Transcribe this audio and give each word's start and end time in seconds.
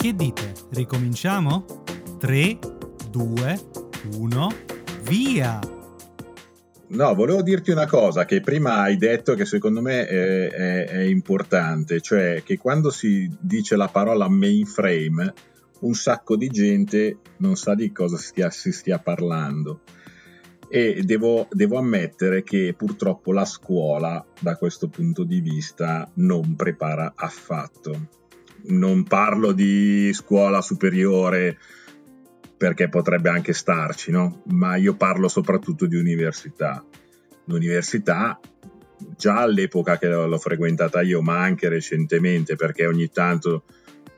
Che 0.00 0.14
dite? 0.14 0.54
Ricominciamo? 0.70 1.66
3, 2.18 2.58
2, 3.10 3.60
1, 4.16 4.48
via! 5.02 5.60
No, 6.86 7.14
volevo 7.14 7.42
dirti 7.42 7.70
una 7.70 7.86
cosa 7.86 8.24
che 8.24 8.40
prima 8.40 8.78
hai 8.78 8.96
detto 8.96 9.34
che 9.34 9.44
secondo 9.44 9.82
me 9.82 10.06
è, 10.06 10.48
è, 10.48 10.86
è, 10.86 11.00
importante, 11.02 12.00
cioè 12.00 12.42
che 12.42 12.56
quando 12.56 12.88
si 12.88 13.30
dice 13.38 13.76
la 13.76 13.88
parola 13.88 14.26
mainframe, 14.30 15.34
un 15.80 15.92
sacco 15.92 16.34
di 16.34 16.48
gente 16.48 17.18
non 17.36 17.56
sa 17.56 17.74
di 17.74 17.92
cosa 17.92 18.16
stia, 18.16 18.48
si 18.48 18.72
stia 18.72 18.98
parlando. 19.00 19.82
E 20.70 21.02
devo, 21.04 21.46
devo 21.50 21.76
ammettere 21.76 22.42
che 22.42 22.72
purtroppo 22.74 23.34
la 23.34 23.44
scuola, 23.44 24.24
da 24.40 24.56
questo 24.56 24.88
punto 24.88 25.24
di 25.24 25.42
vista, 25.42 26.10
non 26.14 26.56
prepara 26.56 27.12
affatto. 27.14 28.19
Non 28.64 29.04
parlo 29.04 29.52
di 29.52 30.12
scuola 30.12 30.60
superiore 30.60 31.58
perché 32.56 32.88
potrebbe 32.88 33.30
anche 33.30 33.54
starci, 33.54 34.10
no? 34.10 34.42
Ma 34.46 34.76
io 34.76 34.94
parlo 34.94 35.28
soprattutto 35.28 35.86
di 35.86 35.96
università. 35.96 36.84
L'università, 37.46 38.38
già 39.16 39.40
all'epoca 39.40 39.96
che 39.96 40.08
l'ho 40.08 40.38
frequentata 40.38 41.00
io, 41.00 41.22
ma 41.22 41.40
anche 41.40 41.68
recentemente, 41.68 42.56
perché 42.56 42.86
ogni 42.86 43.08
tanto 43.08 43.64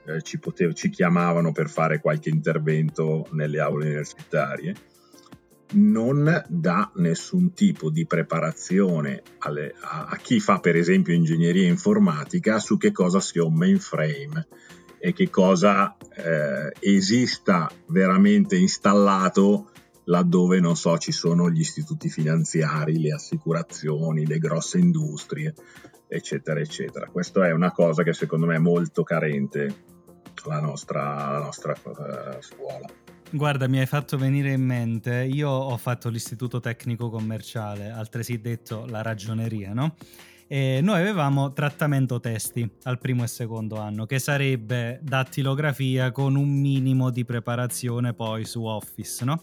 eh, 0.06 0.22
ci, 0.22 0.38
potev- 0.38 0.74
ci 0.74 0.90
chiamavano 0.90 1.52
per 1.52 1.68
fare 1.68 2.00
qualche 2.00 2.30
intervento 2.30 3.28
nelle 3.30 3.60
aule 3.60 3.86
universitarie, 3.86 4.74
non 5.72 6.44
dà 6.48 6.90
nessun 6.96 7.52
tipo 7.52 7.90
di 7.90 8.06
preparazione 8.06 9.22
alle, 9.38 9.74
a, 9.80 10.06
a 10.06 10.16
chi 10.16 10.40
fa 10.40 10.58
per 10.58 10.76
esempio 10.76 11.14
ingegneria 11.14 11.66
informatica 11.66 12.58
su 12.58 12.76
che 12.76 12.92
cosa 12.92 13.20
sia 13.20 13.44
un 13.44 13.54
mainframe 13.54 14.48
e 14.98 15.12
che 15.12 15.30
cosa 15.30 15.96
eh, 16.14 16.72
esista 16.78 17.70
veramente 17.88 18.56
installato 18.56 19.70
laddove 20.04 20.60
non 20.60 20.76
so 20.76 20.96
ci 20.98 21.12
sono 21.12 21.50
gli 21.50 21.60
istituti 21.60 22.08
finanziari, 22.08 23.00
le 23.00 23.12
assicurazioni, 23.12 24.26
le 24.26 24.38
grosse 24.38 24.78
industrie, 24.78 25.54
eccetera, 26.08 26.60
eccetera. 26.60 27.06
Questa 27.06 27.46
è 27.46 27.52
una 27.52 27.72
cosa 27.72 28.02
che 28.02 28.12
secondo 28.12 28.46
me 28.46 28.56
è 28.56 28.58
molto 28.58 29.02
carente 29.02 29.84
la 30.46 30.60
nostra, 30.60 31.30
la 31.32 31.38
nostra 31.38 31.72
uh, 31.72 32.40
scuola. 32.40 33.01
Guarda, 33.34 33.66
mi 33.66 33.78
hai 33.78 33.86
fatto 33.86 34.18
venire 34.18 34.52
in 34.52 34.62
mente, 34.62 35.24
io 35.24 35.48
ho 35.48 35.76
fatto 35.78 36.10
l'istituto 36.10 36.60
tecnico 36.60 37.08
commerciale, 37.08 37.88
altresì 37.88 38.38
detto 38.42 38.84
la 38.84 39.00
ragioneria, 39.00 39.72
no? 39.72 39.96
E 40.46 40.80
noi 40.82 41.00
avevamo 41.00 41.54
trattamento 41.54 42.20
testi 42.20 42.70
al 42.82 42.98
primo 42.98 43.24
e 43.24 43.28
secondo 43.28 43.76
anno, 43.76 44.04
che 44.04 44.18
sarebbe 44.18 45.00
dattilografia 45.02 46.12
con 46.12 46.36
un 46.36 46.50
minimo 46.50 47.08
di 47.08 47.24
preparazione 47.24 48.12
poi 48.12 48.44
su 48.44 48.64
Office, 48.64 49.24
no? 49.24 49.42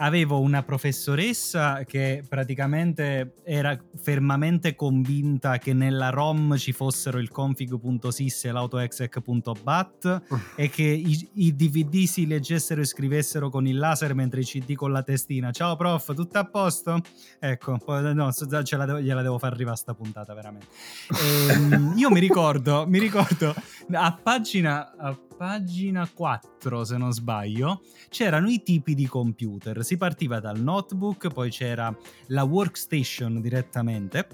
Avevo 0.00 0.40
una 0.40 0.62
professoressa 0.62 1.84
che 1.84 2.22
praticamente 2.28 3.34
era 3.42 3.76
fermamente 3.96 4.74
convinta 4.74 5.58
che 5.58 5.72
nella 5.72 6.10
ROM 6.10 6.56
ci 6.56 6.72
fossero 6.72 7.18
il 7.18 7.30
config.sys 7.30 8.44
e 8.44 8.52
l'autoexec.bat 8.52 10.22
e 10.54 10.68
che 10.68 10.82
i, 10.82 11.28
i, 11.34 11.56
DVD 11.56 12.04
si 12.04 12.26
leggessero 12.26 12.80
e 12.80 12.84
scrivessero 12.84 13.50
con 13.50 13.66
il 13.66 13.76
laser 13.76 14.14
mentre 14.14 14.40
i 14.40 14.44
CD 14.44 14.74
con 14.74 14.92
la 14.92 15.02
testina. 15.02 15.50
Ciao 15.50 15.74
prof, 15.74 16.14
tutto 16.14 16.38
a 16.38 16.44
posto? 16.44 17.00
Ecco, 17.40 17.78
no, 17.86 18.30
devo, 18.86 19.00
gliela 19.00 19.22
devo 19.22 19.38
far 19.38 19.52
arrivare 19.52 19.76
sta 19.76 19.94
puntata 19.94 20.32
veramente. 20.32 20.66
E, 21.10 21.52
ehm, 21.52 21.94
io 21.96 22.10
mi 22.10 22.20
ricordo, 22.20 22.86
mi 22.86 22.98
ricordo 22.98 23.54
a 23.90 24.18
pagina... 24.22 24.94
A 24.96 25.18
pagina 25.38 26.10
4, 26.12 26.84
se 26.84 26.96
non 26.96 27.12
sbaglio, 27.12 27.82
c'erano 28.08 28.50
i 28.50 28.60
tipi 28.64 28.94
di 28.94 29.06
computer. 29.06 29.84
Si 29.84 29.96
partiva 29.96 30.40
dal 30.40 30.60
notebook, 30.60 31.28
poi 31.28 31.48
c'era 31.48 31.96
la 32.26 32.42
workstation 32.42 33.40
direttamente, 33.40 34.26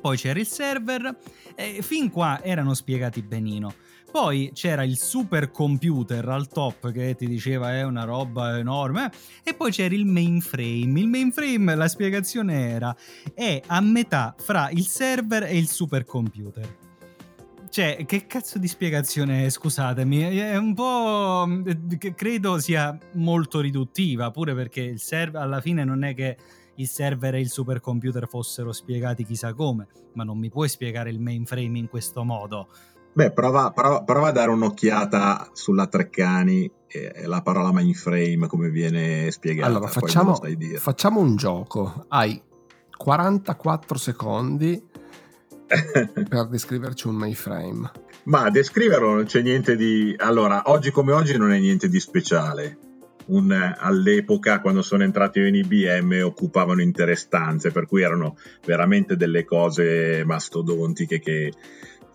poi 0.00 0.16
c'era 0.16 0.38
il 0.38 0.46
server 0.46 1.18
e 1.56 1.82
fin 1.82 2.10
qua 2.10 2.40
erano 2.44 2.74
spiegati 2.74 3.22
benino. 3.22 3.74
Poi 4.08 4.52
c'era 4.54 4.84
il 4.84 4.96
supercomputer 4.96 6.26
al 6.28 6.46
top 6.46 6.92
che 6.92 7.16
ti 7.16 7.26
diceva 7.26 7.74
è 7.74 7.82
una 7.82 8.04
roba 8.04 8.56
enorme 8.56 9.10
e 9.42 9.52
poi 9.52 9.72
c'era 9.72 9.96
il 9.96 10.06
mainframe. 10.06 11.00
Il 11.00 11.08
mainframe, 11.08 11.74
la 11.74 11.88
spiegazione 11.88 12.70
era, 12.70 12.96
è 13.34 13.60
a 13.66 13.80
metà 13.80 14.34
fra 14.38 14.70
il 14.70 14.86
server 14.86 15.42
e 15.42 15.58
il 15.58 15.68
supercomputer. 15.68 16.85
Cioè, 17.68 18.04
che 18.06 18.26
cazzo 18.26 18.58
di 18.58 18.68
spiegazione, 18.68 19.50
scusatemi, 19.50 20.20
è 20.38 20.56
un 20.56 20.74
po'... 20.74 21.46
credo 22.14 22.58
sia 22.58 22.96
molto 23.14 23.60
riduttiva, 23.60 24.30
pure 24.30 24.54
perché 24.54 24.80
il 24.80 25.00
server 25.00 25.42
alla 25.42 25.60
fine 25.60 25.84
non 25.84 26.04
è 26.04 26.14
che 26.14 26.36
il 26.76 26.86
server 26.86 27.34
e 27.34 27.40
il 27.40 27.50
supercomputer 27.50 28.28
fossero 28.28 28.72
spiegati 28.72 29.24
chissà 29.24 29.54
come, 29.54 29.88
ma 30.14 30.24
non 30.24 30.38
mi 30.38 30.48
puoi 30.48 30.68
spiegare 30.68 31.10
il 31.10 31.20
mainframe 31.20 31.78
in 31.78 31.88
questo 31.88 32.24
modo. 32.24 32.68
Beh, 33.12 33.32
prova, 33.32 33.70
prova, 33.70 34.02
prova 34.02 34.28
a 34.28 34.32
dare 34.32 34.50
un'occhiata 34.50 35.50
sulla 35.54 35.86
Treccani 35.86 36.70
e 36.86 37.26
la 37.26 37.40
parola 37.40 37.72
mainframe 37.72 38.46
come 38.46 38.68
viene 38.68 39.30
spiegata. 39.30 39.68
Allora, 39.68 39.86
facciamo, 39.86 40.38
facciamo 40.76 41.20
un 41.20 41.36
gioco. 41.36 42.04
Hai 42.08 42.40
44 42.94 43.98
secondi 43.98 44.82
per 46.28 46.46
descriverci 46.46 47.08
un 47.08 47.16
mainframe. 47.16 47.90
Ma 48.24 48.50
descriverlo 48.50 49.14
non 49.14 49.24
c'è 49.24 49.42
niente 49.42 49.76
di... 49.76 50.14
Allora, 50.16 50.62
oggi 50.66 50.90
come 50.90 51.12
oggi 51.12 51.36
non 51.36 51.52
è 51.52 51.58
niente 51.58 51.88
di 51.88 52.00
speciale. 52.00 52.78
Un, 53.26 53.52
all'epoca, 53.52 54.60
quando 54.60 54.82
sono 54.82 55.02
entrato 55.02 55.40
io 55.40 55.46
in 55.46 55.56
IBM, 55.56 56.22
occupavano 56.24 56.80
intere 56.80 57.16
stanze, 57.16 57.70
per 57.70 57.86
cui 57.86 58.02
erano 58.02 58.36
veramente 58.64 59.16
delle 59.16 59.44
cose 59.44 60.24
mastodontiche 60.24 61.18
che 61.18 61.52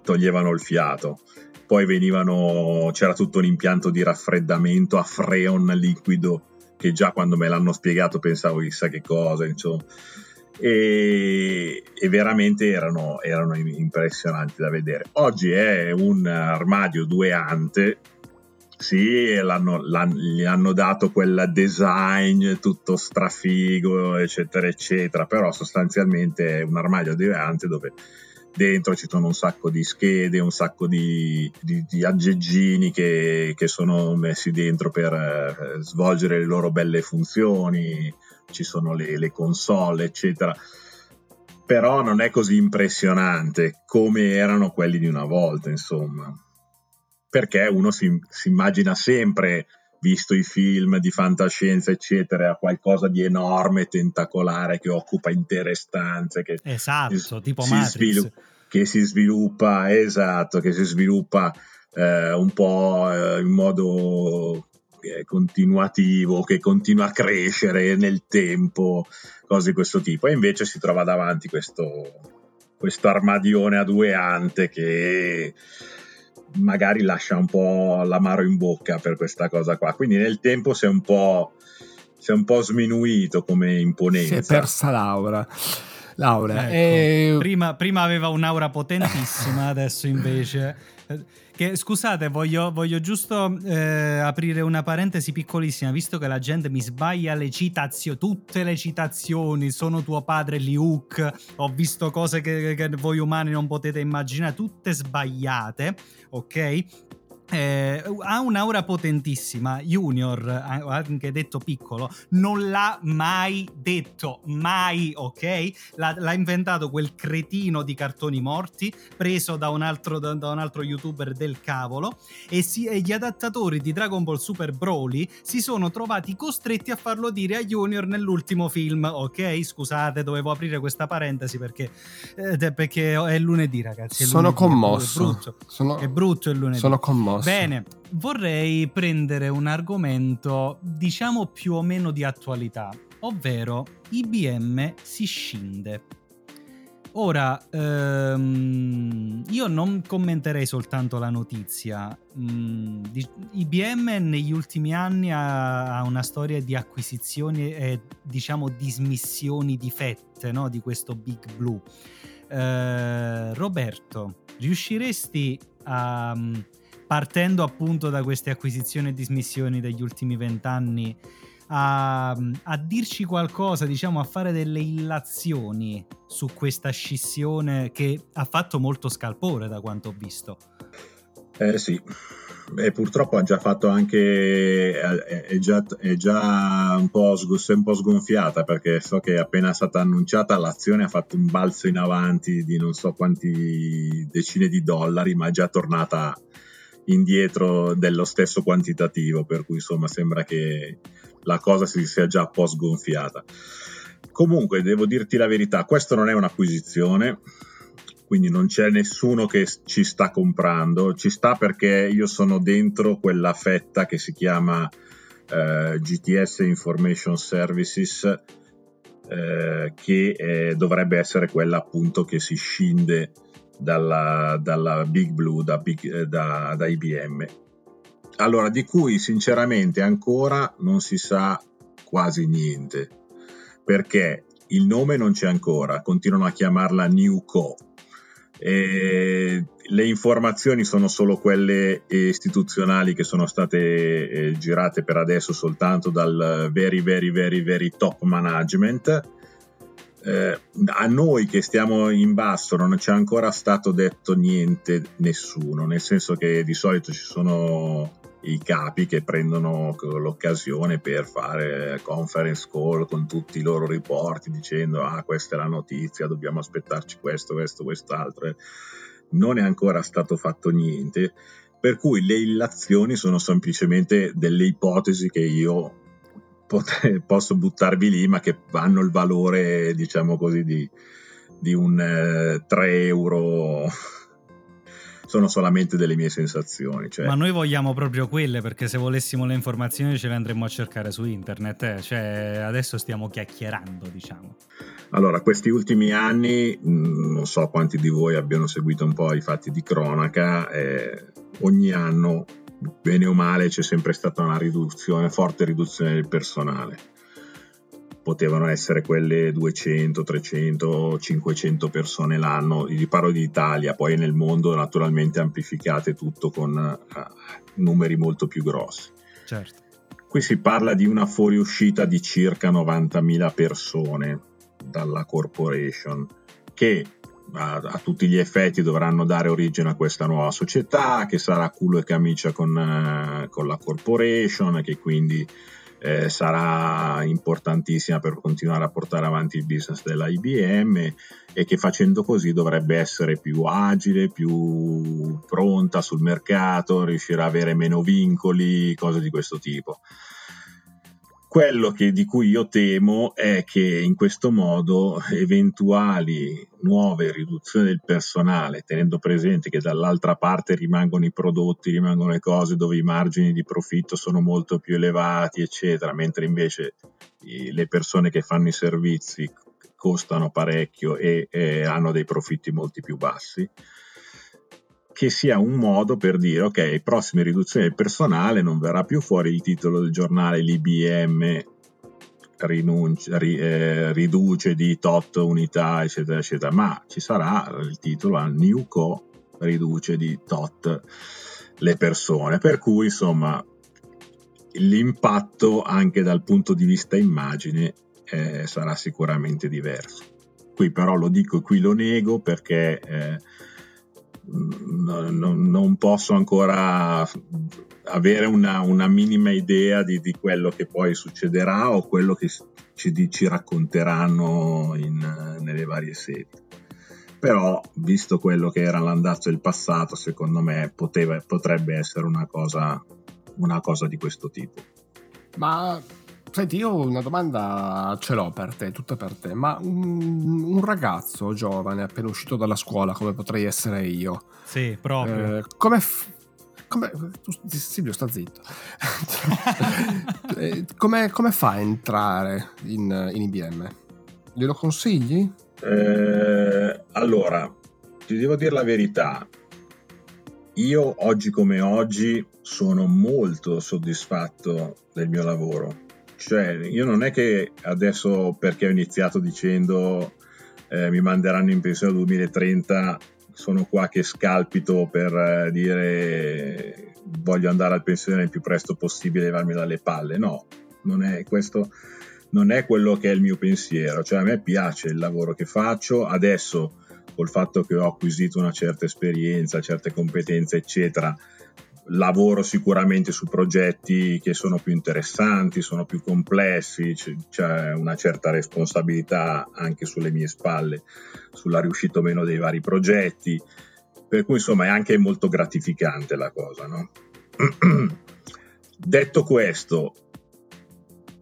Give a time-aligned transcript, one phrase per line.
[0.04, 1.20] toglievano il fiato.
[1.66, 6.44] Poi venivano, c'era tutto un impianto di raffreddamento a freon liquido,
[6.78, 9.84] che già quando me l'hanno spiegato pensavo chissà che cosa, insomma
[10.58, 15.06] e, e veramente erano, erano, impressionanti da vedere.
[15.14, 17.98] Oggi è un armadio due ante,
[18.78, 26.62] sì, l'hanno, l'hanno, gli hanno dato quel design tutto strafigo, eccetera, eccetera, però sostanzialmente è
[26.64, 27.94] un armadio due ante dove
[28.54, 33.68] dentro ci sono un sacco di schede, un sacco di, di, di aggeggini che, che,
[33.68, 38.14] sono messi dentro per eh, svolgere le loro belle funzioni
[38.50, 40.56] ci sono le, le console, eccetera.
[41.66, 46.34] Però non è così impressionante come erano quelli di una volta, insomma.
[47.30, 49.68] Perché uno si, si immagina sempre
[50.02, 56.42] visto i film di fantascienza, eccetera, qualcosa di enorme, tentacolare che occupa intere stanze.
[56.42, 57.92] Che esatto, si, tipo si Matrix.
[57.92, 58.34] Svilu-
[58.72, 61.54] che si sviluppa, esatto, che si sviluppa
[61.94, 64.70] eh, un po' eh, in modo
[65.26, 69.06] continuativo, che continua a crescere nel tempo,
[69.46, 70.28] cose di questo tipo.
[70.28, 71.84] E invece si trova davanti questo,
[72.78, 75.54] questo armadione a due ante che
[76.56, 79.94] magari lascia un po' l'amaro in bocca per questa cosa qua.
[79.94, 81.54] Quindi nel tempo si è un po',
[82.18, 84.42] si è un po sminuito come imponenza.
[84.42, 85.48] Si è persa Laura.
[86.22, 87.36] Laura, ecco, eh...
[87.40, 90.76] prima, prima aveva un'aura potentissima, adesso invece
[91.62, 96.82] che, scusate, voglio, voglio giusto eh, aprire una parentesi piccolissima, visto che la gente mi
[96.82, 102.88] sbaglia le citazioni, tutte le citazioni, sono tuo padre Liuk, ho visto cose che, che
[102.90, 105.96] voi umani non potete immaginare, tutte sbagliate,
[106.30, 106.86] ok?
[107.52, 109.82] Eh, ha un'aura potentissima.
[109.82, 115.72] Junior, anche detto piccolo, non l'ha mai detto, mai, ok?
[115.96, 120.60] L'ha, l'ha inventato quel cretino di cartoni morti preso da un altro, da, da un
[120.60, 122.18] altro youtuber del cavolo.
[122.50, 126.96] E, si, e, gli adattatori di Dragon Ball Super Broly si sono trovati costretti a
[126.96, 129.64] farlo dire a Junior nell'ultimo film, ok?
[129.64, 131.92] Scusate, dovevo aprire questa parentesi perché,
[132.36, 134.24] eh, perché è lunedì, ragazzi.
[134.24, 135.22] È sono lunedì, commosso.
[135.22, 135.56] È brutto.
[135.68, 136.80] Sono, è brutto il lunedì.
[136.80, 137.41] Sono commosso.
[137.44, 142.90] Bene, vorrei prendere un argomento diciamo più o meno di attualità,
[143.20, 146.04] ovvero IBM si scinde.
[147.14, 152.18] Ora, ehm, io non commenterei soltanto la notizia.
[152.40, 153.04] Mm,
[153.52, 160.54] IBM negli ultimi anni ha, ha, una storia di acquisizioni e diciamo dismissioni di fette
[160.54, 160.70] no?
[160.70, 161.82] di questo Big Blue.
[162.48, 166.34] Eh, Roberto, riusciresti a
[167.12, 171.14] partendo appunto da queste acquisizioni e dismissioni degli ultimi vent'anni,
[171.68, 178.80] a, a, dirci qualcosa, diciamo, a fare delle illazioni su questa scissione che ha fatto
[178.80, 180.58] molto scalpore da quanto ho visto.
[181.58, 182.02] Eh sì,
[182.78, 187.94] e purtroppo ha già fatto anche, è già, è già un, po è un po'
[187.94, 192.64] sgonfiata perché so che appena è stata annunciata l'azione ha fatto un balzo in avanti
[192.64, 196.34] di non so quanti decine di dollari, ma è già tornata
[197.06, 200.98] indietro dello stesso quantitativo, per cui insomma sembra che
[201.44, 203.44] la cosa si sia già un po' sgonfiata.
[204.32, 207.40] Comunque, devo dirti la verità, questo non è un'acquisizione,
[208.26, 213.54] quindi non c'è nessuno che ci sta comprando, ci sta perché io sono dentro quella
[213.54, 214.90] fetta che si chiama
[215.50, 218.24] eh, GTS Information Services,
[219.28, 223.32] eh, che eh, dovrebbe essere quella appunto che si scinde
[223.82, 227.46] dalla, dalla Big Blue, da, eh, da, da IBM.
[228.38, 231.62] Allora, di cui sinceramente ancora non si sa
[232.04, 233.10] quasi niente,
[233.84, 237.76] perché il nome non c'è ancora, continuano a chiamarla Newco.
[238.58, 246.12] E le informazioni sono solo quelle istituzionali che sono state eh, girate per adesso soltanto
[246.12, 249.40] dal very very very very top management
[250.24, 255.86] eh, a noi che stiamo in basso non ci è ancora stato detto niente nessuno,
[255.86, 262.68] nel senso che di solito ci sono i capi che prendono l'occasione per fare conference
[262.72, 267.54] call con tutti i loro riporti dicendo ah questa è la notizia, dobbiamo aspettarci questo,
[267.54, 268.56] questo, quest'altro.
[269.32, 271.34] Non è ancora stato fatto niente,
[271.80, 276.01] per cui le illazioni sono semplicemente delle ipotesi che io
[276.72, 280.90] pot- posso buttarvi lì, ma che hanno il valore, diciamo così, di,
[281.60, 283.90] di un eh, 3 euro
[285.26, 287.10] sono solamente delle mie sensazioni.
[287.10, 287.26] Cioè...
[287.26, 291.12] Ma noi vogliamo proprio quelle perché se volessimo le informazioni ce le andremmo a cercare
[291.12, 292.02] su internet, eh?
[292.02, 294.56] cioè adesso stiamo chiacchierando, diciamo.
[295.12, 299.34] Allora, questi ultimi anni, mh, mm, non so quanti di voi abbiano seguito un po'
[299.34, 301.28] i fatti di cronaca, eh,
[301.62, 302.46] ogni anno
[303.02, 306.98] bene o male c'è sempre stata una riduzione, forte riduzione del personale.
[308.24, 314.76] Potevano essere quelle 200, 300, 500 persone l'anno, vi parlo di Italia, poi nel mondo
[314.76, 317.20] naturalmente amplificate tutto con uh,
[317.76, 319.10] numeri molto più grossi.
[319.46, 319.82] Certo.
[320.30, 324.40] Qui si parla di una fuoriuscita di circa 90.000 persone
[324.86, 326.28] dalla corporation
[326.74, 327.06] che
[327.54, 332.00] a, a, tutti gli effetti dovranno dare origine a questa nuova società che sarà culo
[332.00, 335.46] e camicia con, uh, con la corporation che quindi
[336.04, 341.14] eh, sarà importantissima per continuare a portare avanti il business della IBM
[341.54, 347.76] e che facendo così dovrebbe essere più agile, più pronta sul mercato, riuscirà a avere
[347.76, 350.00] meno vincoli, cose di questo tipo.
[351.52, 358.02] Quello che, di cui io temo è che in questo modo eventuali nuove riduzioni del
[358.06, 363.52] personale, tenendo presente che dall'altra parte rimangono i prodotti, rimangono le cose dove i margini
[363.52, 366.94] di profitto sono molto più elevati, eccetera, mentre invece
[367.42, 369.52] le persone che fanno i servizi
[369.94, 373.70] costano parecchio e, e hanno dei profitti molto più bassi
[375.14, 379.54] che sia un modo per dire ok, prossime riduzioni del personale non verrà più fuori
[379.54, 381.60] il titolo del giornale l'IBM
[382.58, 388.48] rinuncia, ri, eh, riduce di tot unità eccetera eccetera ma ci sarà il titolo a
[388.48, 389.26] Newco
[389.62, 391.02] riduce di tot
[391.78, 392.58] le persone.
[392.58, 393.64] Per cui insomma
[394.74, 397.94] l'impatto anche dal punto di vista immagine
[398.26, 400.24] eh, sarà sicuramente diverso.
[400.76, 403.38] Qui però lo dico e qui lo nego perché eh,
[404.46, 407.28] no, no, non posso ancora
[408.06, 412.50] avere una, una minima idea di, di, quello che poi succederà o quello che
[412.94, 416.48] ci, ci racconteranno in, nelle varie sedi.
[417.40, 423.04] Però, visto quello che era l'andazzo del passato, secondo me poteva, potrebbe essere una cosa,
[423.56, 424.82] una cosa di questo tipo.
[425.58, 426.00] Ma
[426.52, 431.54] Senti, io una domanda ce l'ho per te, tutta per te, ma un, un, ragazzo
[431.54, 435.60] giovane appena uscito dalla scuola, come potrei essere io, sì, proprio.
[435.60, 436.28] Eh, come, f-
[436.90, 437.10] come,
[437.68, 438.62] Silvio, sta zitto.
[440.58, 443.90] Eh, come, come, fa a entrare in, in IBM?
[444.54, 445.50] Glielo consigli?
[445.82, 447.74] Eh, allora,
[448.26, 449.48] ti devo dire la verità.
[450.74, 456.10] Io oggi come oggi sono molto soddisfatto del mio lavoro
[456.42, 460.34] cioè, io non è che adesso perché ho iniziato dicendo
[460.90, 463.20] eh, mi manderanno in pensione nel 2030
[463.54, 469.46] sono qua che scalpito per eh, dire voglio andare al pensione il più presto possibile
[469.46, 470.38] e levarmi dalle palle.
[470.38, 470.66] No,
[471.04, 471.92] non è questo
[472.52, 474.24] non è quello che è il mio pensiero.
[474.24, 476.26] Cioè, a me piace il lavoro che faccio.
[476.26, 476.94] Adesso,
[477.36, 481.34] col fatto che ho acquisito una certa esperienza, certe competenze, eccetera,
[482.06, 487.16] lavoro sicuramente su progetti che sono più interessanti, sono più complessi,
[487.50, 491.04] c'è una certa responsabilità anche sulle mie spalle
[491.54, 493.62] sulla riuscita o meno dei vari progetti,
[494.28, 496.88] per cui insomma è anche molto gratificante la cosa.
[496.88, 497.10] No?
[498.98, 500.14] Detto questo,